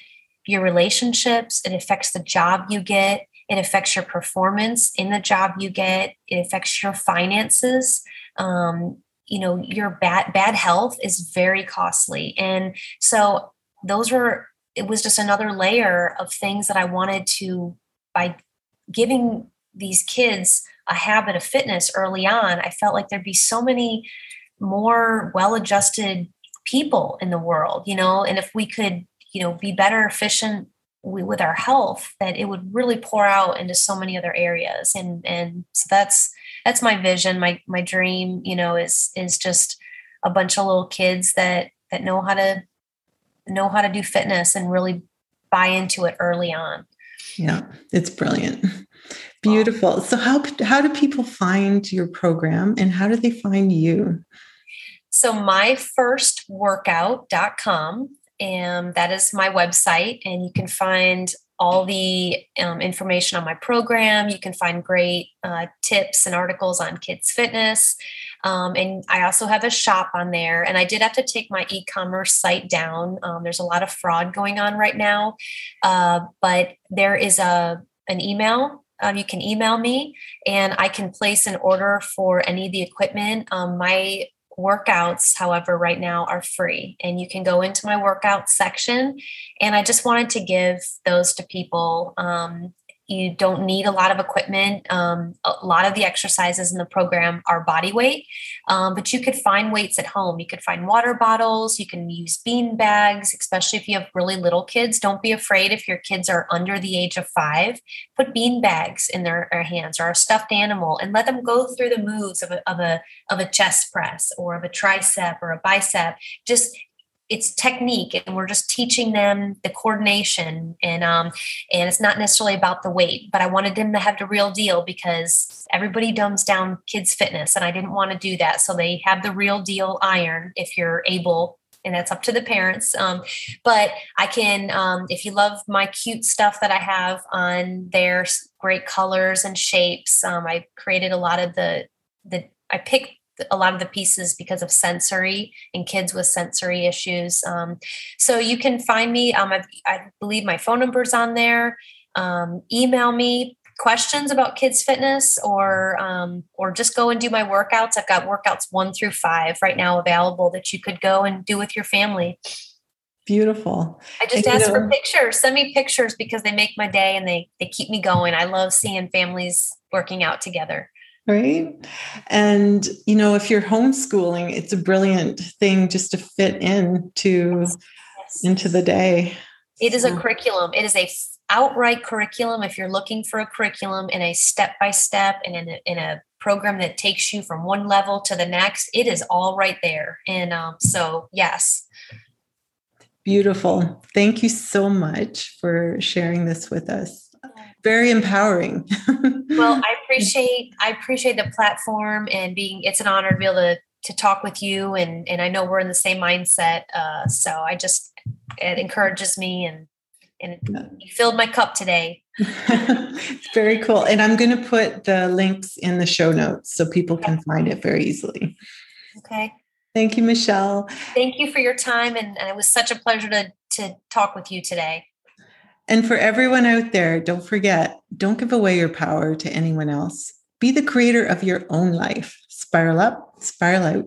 your 0.47 0.63
relationships, 0.63 1.61
it 1.65 1.73
affects 1.73 2.13
the 2.13 2.21
job 2.23 2.67
you 2.71 2.81
get, 2.81 3.27
it 3.49 3.59
affects 3.59 3.95
your 3.95 4.05
performance 4.05 4.93
in 4.97 5.11
the 5.11 5.21
job 5.21 5.53
you 5.59 5.71
get, 5.71 6.15
it 6.29 6.37
affects 6.37 6.83
your 6.83 6.95
finances. 6.95 8.03
Um, 8.37 8.99
you 9.27 9.39
know, 9.39 9.59
your 9.59 9.91
bad 9.91 10.33
bad 10.33 10.55
health 10.55 10.99
is 11.03 11.31
very 11.33 11.65
costly. 11.65 12.35
And 12.37 12.77
so 13.01 13.53
those 13.85 14.11
were 14.11 14.49
it 14.75 14.87
was 14.87 15.03
just 15.03 15.19
another 15.19 15.53
layer 15.53 16.15
of 16.19 16.33
things 16.33 16.69
that 16.69 16.77
I 16.77 16.85
wanted 16.85 17.27
to 17.39 17.77
by 18.15 18.37
giving 18.91 19.49
these 19.75 20.03
kids 20.03 20.63
a 20.91 20.95
habit 20.95 21.37
of 21.37 21.43
fitness 21.43 21.91
early 21.95 22.27
on, 22.27 22.59
I 22.61 22.71
felt 22.71 22.95
like 22.95 23.09
there'd 23.09 23.23
be 23.23 23.33
so 23.33 23.63
many 23.63 24.09
more 24.59 25.31
well-adjusted 25.35 26.29
people 26.67 27.17
in 27.21 27.31
the 27.31 27.39
world, 27.39 27.85
you 27.87 27.95
know, 27.95 28.25
and 28.25 28.39
if 28.39 28.51
we 28.55 28.67
could, 28.67 29.07
you 29.33 29.43
know, 29.43 29.55
be 29.55 29.73
better 29.73 30.05
efficient 30.05 30.69
with 31.03 31.41
our 31.41 31.55
health, 31.55 32.15
that 32.21 32.37
it 32.37 32.45
would 32.45 32.75
really 32.75 32.99
pour 32.99 33.25
out 33.25 33.59
into 33.59 33.75
so 33.75 33.99
many 33.99 34.19
other 34.19 34.35
areas. 34.35 34.93
And 34.95 35.25
and 35.25 35.65
so 35.73 35.87
that's 35.89 36.31
that's 36.65 36.83
my 36.83 37.01
vision. 37.01 37.41
My 37.41 37.61
my 37.67 37.81
dream, 37.81 38.43
you 38.45 38.55
know, 38.55 38.77
is 38.77 39.11
is 39.17 39.39
just 39.39 39.79
a 40.25 40.31
bunch 40.31 40.59
of 40.59 40.67
little 40.67 40.87
kids 40.87 41.33
that 41.35 41.71
that 41.91 42.03
know 42.03 42.21
how 42.21 42.35
to 42.35 42.65
know 43.49 43.69
how 43.69 43.81
to 43.81 43.89
do 43.89 44.03
fitness 44.03 44.55
and 44.55 44.71
really 44.71 45.03
buy 45.51 45.67
into 45.67 46.05
it 46.05 46.17
early 46.21 46.53
on. 46.53 46.85
Yeah, 47.37 47.63
it's 47.93 48.11
brilliant. 48.11 48.65
Beautiful. 49.43 50.01
So 50.03 50.17
how 50.17 50.45
how 50.63 50.81
do 50.83 50.91
people 50.91 51.25
find 51.25 51.91
your 51.91 52.07
program 52.07 52.75
and 52.77 52.93
how 52.93 53.09
do 53.09 53.17
they 53.17 53.31
find 53.31 53.73
you? 53.73 54.23
So 55.09 55.33
myfirstworkout.com 55.33 58.09
and 58.39 58.95
that 58.95 59.11
is 59.11 59.33
my 59.33 59.49
website 59.49 60.21
and 60.25 60.45
you 60.45 60.53
can 60.55 60.67
find 60.67 61.33
all 61.59 61.85
the 61.85 62.37
um, 62.59 62.81
information 62.81 63.39
on 63.39 63.45
my 63.45 63.55
program. 63.55 64.31
You 64.31 64.39
can 64.39 64.55
find 64.55 64.83
great 64.83 65.29
uh, 65.45 65.67
tips 65.83 66.25
and 66.25 66.35
articles 66.35 66.81
on 66.81 66.97
kids' 66.97 67.31
fitness. 67.31 67.97
Um, 68.45 68.75
and 68.77 69.05
I 69.11 69.25
also 69.25 69.47
have 69.47 69.63
a 69.63 69.71
shop 69.71 70.11
on 70.15 70.31
there. 70.31 70.63
And 70.63 70.79
I 70.79 70.87
did 70.87 71.03
have 71.03 71.13
to 71.13 71.23
take 71.23 71.51
my 71.51 71.67
e 71.69 71.85
commerce 71.85 72.33
site 72.33 72.71
down. 72.71 73.19
Um, 73.23 73.43
there's 73.43 73.59
a 73.59 73.65
lot 73.65 73.83
of 73.83 73.91
fraud 73.91 74.33
going 74.33 74.59
on 74.59 74.73
right 74.75 74.97
now. 74.97 75.37
Uh, 75.83 76.21
but 76.41 76.77
there 76.89 77.15
is 77.15 77.39
a 77.39 77.83
an 78.09 78.21
email 78.21 78.80
um, 79.03 79.17
you 79.17 79.25
can 79.25 79.41
email 79.41 79.79
me 79.79 80.17
and 80.47 80.75
I 80.79 80.89
can 80.89 81.11
place 81.11 81.47
an 81.47 81.57
order 81.57 82.01
for 82.15 82.47
any 82.49 82.67
of 82.67 82.73
the 82.73 82.83
equipment. 82.83 83.49
Um, 83.51 83.79
my 83.79 84.27
workouts, 84.59 85.33
however, 85.37 85.77
right 85.77 85.99
now 85.99 86.27
are 86.27 86.43
free 86.43 86.97
and 87.03 87.21
you 87.21 87.29
can 87.29 87.43
go 87.43 87.63
into 87.63 87.87
my 87.87 88.01
workout 88.01 88.49
section. 88.49 89.19
And 89.61 89.75
I 89.75 89.83
just 89.83 90.05
wanted 90.05 90.31
to 90.31 90.41
give 90.41 90.79
those 91.05 91.35
to 91.35 91.47
people. 91.47 92.15
Um, 92.17 92.75
you 93.11 93.35
don't 93.35 93.67
need 93.67 93.87
a 93.87 93.91
lot 93.91 94.13
of 94.13 94.19
equipment. 94.19 94.91
Um, 94.91 95.35
a 95.45 95.67
lot 95.67 95.85
of 95.85 95.95
the 95.95 96.05
exercises 96.05 96.71
in 96.71 96.79
the 96.79 96.85
program 96.85 97.43
are 97.47 97.65
body 97.65 97.93
weight, 97.93 98.27
um, 98.69 98.95
but 98.95 99.13
you 99.13 99.21
could 99.21 99.35
find 99.35 99.73
weights 99.73 99.99
at 99.99 100.07
home. 100.07 100.39
You 100.39 100.47
could 100.47 100.63
find 100.63 100.87
water 100.87 101.15
bottles. 101.15 101.81
You 101.81 101.87
can 101.87 102.09
use 102.09 102.39
bean 102.39 102.77
bags, 102.77 103.35
especially 103.35 103.79
if 103.81 103.89
you 103.89 103.99
have 103.99 104.09
really 104.15 104.37
little 104.37 104.63
kids. 104.63 105.01
Don't 105.01 105.23
be 105.23 105.33
afraid 105.33 105.73
if 105.73 105.89
your 105.89 105.99
kids 105.99 106.29
are 106.29 106.47
under 106.51 106.79
the 106.79 106.97
age 106.97 107.17
of 107.17 107.27
five. 107.29 107.81
Put 108.17 108.33
bean 108.33 108.61
bags 108.61 109.11
in 109.13 109.25
their, 109.25 109.49
their 109.51 109.65
hands 109.65 109.99
or 109.99 110.09
a 110.09 110.15
stuffed 110.15 110.53
animal 110.53 110.99
and 110.99 111.13
let 111.13 111.27
them 111.27 111.43
go 111.43 111.67
through 111.67 111.89
the 111.89 112.03
moves 112.03 112.43
of 112.43 112.53
a, 112.53 112.63
of 112.71 112.79
a 112.79 113.03
of 113.31 113.41
a 113.41 113.49
chest 113.49 113.93
press 113.93 114.31
or 114.39 114.55
of 114.55 114.63
a 114.63 114.69
tricep 114.69 115.39
or 115.43 115.51
a 115.51 115.61
bicep. 115.63 116.17
Just 116.47 116.77
it's 117.31 117.55
technique 117.55 118.21
and 118.27 118.37
we're 118.37 118.47
just 118.47 118.69
teaching 118.69 119.13
them 119.13 119.57
the 119.63 119.71
coordination 119.71 120.77
and 120.83 121.05
um 121.05 121.31
and 121.73 121.89
it's 121.89 122.01
not 122.01 122.19
necessarily 122.19 122.55
about 122.55 122.83
the 122.83 122.91
weight 122.91 123.31
but 123.31 123.41
i 123.41 123.47
wanted 123.47 123.77
them 123.77 123.93
to 123.93 123.99
have 123.99 124.19
the 124.19 124.27
real 124.27 124.51
deal 124.51 124.83
because 124.83 125.67
everybody 125.73 126.13
dumbs 126.13 126.45
down 126.45 126.77
kids 126.87 127.15
fitness 127.15 127.57
and 127.57 127.65
i 127.65 127.71
didn't 127.71 127.93
want 127.93 128.11
to 128.11 128.19
do 128.19 128.37
that 128.37 128.61
so 128.61 128.75
they 128.75 129.01
have 129.05 129.23
the 129.23 129.33
real 129.33 129.63
deal 129.63 129.99
iron 130.03 130.53
if 130.57 130.77
you're 130.77 131.03
able 131.07 131.59
and 131.85 131.95
that's 131.95 132.13
up 132.13 132.23
to 132.23 132.33
the 132.33 132.43
parents 132.43 132.95
um, 132.97 133.23
but 133.65 133.93
i 134.19 134.27
can 134.27 134.71
um, 134.71 135.07
if 135.09 135.25
you 135.25 135.31
love 135.33 135.59
my 135.69 135.87
cute 135.87 136.25
stuff 136.25 136.59
that 136.61 136.73
i 136.73 136.77
have 136.77 137.23
on 137.33 137.89
their 137.93 138.27
great 138.59 138.87
colors 138.87 139.45
and 139.45 139.57
shapes 139.57 140.25
um, 140.25 140.47
i 140.47 140.67
created 140.77 141.13
a 141.13 141.17
lot 141.17 141.39
of 141.39 141.55
the 141.55 141.87
the 142.25 142.45
i 142.71 142.77
picked 142.77 143.13
a 143.51 143.57
lot 143.57 143.75
of 143.75 143.81
the 143.81 143.87
pieces 143.87 144.35
because 144.35 144.63
of 144.63 144.71
sensory 144.71 145.53
and 145.75 145.87
kids 145.87 146.15
with 146.15 146.27
sensory 146.27 146.87
issues. 146.87 147.43
Um, 147.45 147.79
so 148.19 148.39
you 148.39 148.59
can 148.59 148.79
find 148.79 149.13
me. 149.13 149.33
Um, 149.33 149.53
I 149.87 150.01
believe 150.21 150.45
my 150.45 150.59
phone 150.59 150.81
number 150.81 151.03
is 151.03 151.15
on 151.15 151.35
there. 151.35 151.79
Um, 152.17 152.63
email 152.73 153.13
me 153.13 153.57
questions 153.81 154.31
about 154.31 154.57
kids 154.57 154.83
fitness 154.83 155.39
or 155.43 155.99
um, 155.99 156.45
or 156.55 156.71
just 156.71 156.95
go 156.95 157.09
and 157.09 157.19
do 157.19 157.31
my 157.31 157.43
workouts 157.43 157.97
i've 157.97 158.07
got 158.07 158.27
workouts 158.27 158.67
one 158.71 158.93
through 158.93 159.11
five 159.11 159.57
right 159.63 159.77
now 159.77 159.99
available 159.99 160.51
that 160.51 160.71
you 160.71 160.79
could 160.79 161.01
go 161.01 161.23
and 161.23 161.47
do 161.47 161.57
with 161.57 161.75
your 161.75 161.85
family 161.85 162.39
beautiful 163.27 163.99
i 164.21 164.27
just 164.27 164.47
ask 164.47 164.69
for 164.69 164.87
pictures 164.91 165.39
send 165.39 165.55
me 165.55 165.73
pictures 165.73 166.15
because 166.15 166.43
they 166.43 166.53
make 166.53 166.73
my 166.77 166.87
day 166.87 167.17
and 167.17 167.27
they 167.27 167.49
they 167.59 167.67
keep 167.67 167.89
me 167.89 168.03
going 168.03 168.35
i 168.35 168.45
love 168.45 168.71
seeing 168.75 169.09
families 169.09 169.73
working 169.93 170.23
out 170.23 170.43
together 170.43 170.91
right? 171.31 171.87
And 172.29 172.89
you 173.07 173.15
know 173.15 173.35
if 173.35 173.51
you're 173.51 173.63
homeschooling 173.63 174.53
it's 174.53 174.73
a 174.73 174.77
brilliant 174.77 175.41
thing 175.41 175.89
just 175.89 176.11
to 176.13 176.19
fit 176.19 176.61
in 176.63 177.11
to 177.17 177.61
yes. 177.61 178.45
into 178.45 178.69
the 178.69 178.83
day. 178.83 179.37
It 179.81 179.95
is 179.95 180.05
a 180.05 180.15
curriculum. 180.15 180.73
It 180.75 180.85
is 180.85 180.95
a 180.95 181.09
outright 181.49 182.05
curriculum. 182.05 182.63
If 182.63 182.77
you're 182.77 182.91
looking 182.91 183.25
for 183.25 183.41
a 183.41 183.47
curriculum 183.47 184.11
in 184.11 184.21
a 184.21 184.35
step 184.35 184.73
by 184.79 184.91
step 184.91 185.41
and 185.45 185.57
in 185.57 185.69
a, 185.69 185.81
in 185.87 185.99
a 185.99 186.23
program 186.39 186.79
that 186.81 186.99
takes 186.99 187.33
you 187.33 187.43
from 187.43 187.65
one 187.65 187.87
level 187.87 188.21
to 188.21 188.35
the 188.35 188.47
next 188.47 188.91
it 188.95 189.07
is 189.07 189.23
all 189.31 189.57
right 189.57 189.79
there. 189.83 190.19
And 190.27 190.53
um, 190.53 190.77
so 190.81 191.29
yes. 191.33 191.87
Beautiful. 193.25 194.03
Thank 194.15 194.43
you 194.43 194.49
so 194.49 194.89
much 194.89 195.57
for 195.61 196.01
sharing 196.01 196.47
this 196.47 196.71
with 196.71 196.89
us 196.89 197.30
very 197.83 198.11
empowering. 198.11 198.89
well, 199.51 199.81
I 199.83 199.97
appreciate 200.05 200.75
I 200.81 200.91
appreciate 200.91 201.37
the 201.37 201.51
platform 201.55 202.29
and 202.33 202.55
being 202.55 202.83
it's 202.83 203.01
an 203.01 203.07
honor 203.07 203.31
to 203.31 203.37
be 203.37 203.45
able 203.45 203.57
to 203.57 203.79
to 204.03 204.17
talk 204.17 204.43
with 204.43 204.63
you 204.63 204.95
and 204.95 205.29
and 205.29 205.43
I 205.43 205.49
know 205.49 205.65
we're 205.65 205.81
in 205.81 205.89
the 205.89 205.95
same 205.95 206.19
mindset. 206.19 206.85
Uh, 206.95 207.27
so 207.27 207.51
I 207.51 207.77
just 207.77 208.13
it 208.59 208.79
encourages 208.79 209.39
me 209.39 209.67
and 209.67 209.87
and 210.43 210.59
you 210.99 211.11
filled 211.13 211.37
my 211.37 211.47
cup 211.47 211.75
today. 211.75 212.23
it's 212.39 213.49
very 213.55 213.79
cool. 213.79 214.05
And 214.05 214.23
I'm 214.23 214.37
going 214.37 214.51
to 214.51 214.69
put 214.69 215.05
the 215.05 215.29
links 215.29 215.77
in 215.77 215.99
the 215.99 216.07
show 216.07 216.33
notes 216.33 216.75
so 216.75 216.89
people 216.89 217.19
can 217.19 217.41
find 217.43 217.69
it 217.69 217.83
very 217.83 218.05
easily. 218.05 218.57
Okay. 219.19 219.53
Thank 219.95 220.17
you, 220.17 220.23
Michelle. 220.23 220.89
Thank 221.15 221.39
you 221.39 221.53
for 221.53 221.59
your 221.59 221.75
time. 221.75 222.17
And, 222.17 222.39
and 222.39 222.49
it 222.49 222.57
was 222.57 222.67
such 222.67 222.91
a 222.91 222.99
pleasure 222.99 223.29
to, 223.29 223.53
to 223.73 223.97
talk 224.09 224.35
with 224.35 224.51
you 224.51 224.63
today. 224.63 225.05
And 225.91 226.07
for 226.07 226.17
everyone 226.17 226.67
out 226.67 226.93
there, 226.93 227.19
don't 227.19 227.45
forget 227.45 227.99
don't 228.17 228.39
give 228.39 228.53
away 228.53 228.79
your 228.79 228.89
power 228.89 229.35
to 229.35 229.51
anyone 229.51 229.89
else. 229.89 230.33
Be 230.61 230.71
the 230.71 230.83
creator 230.83 231.25
of 231.25 231.43
your 231.43 231.65
own 231.69 231.93
life. 231.93 232.39
Spiral 232.49 233.01
up, 233.01 233.35
spiral 233.41 233.83
out. 233.85 234.05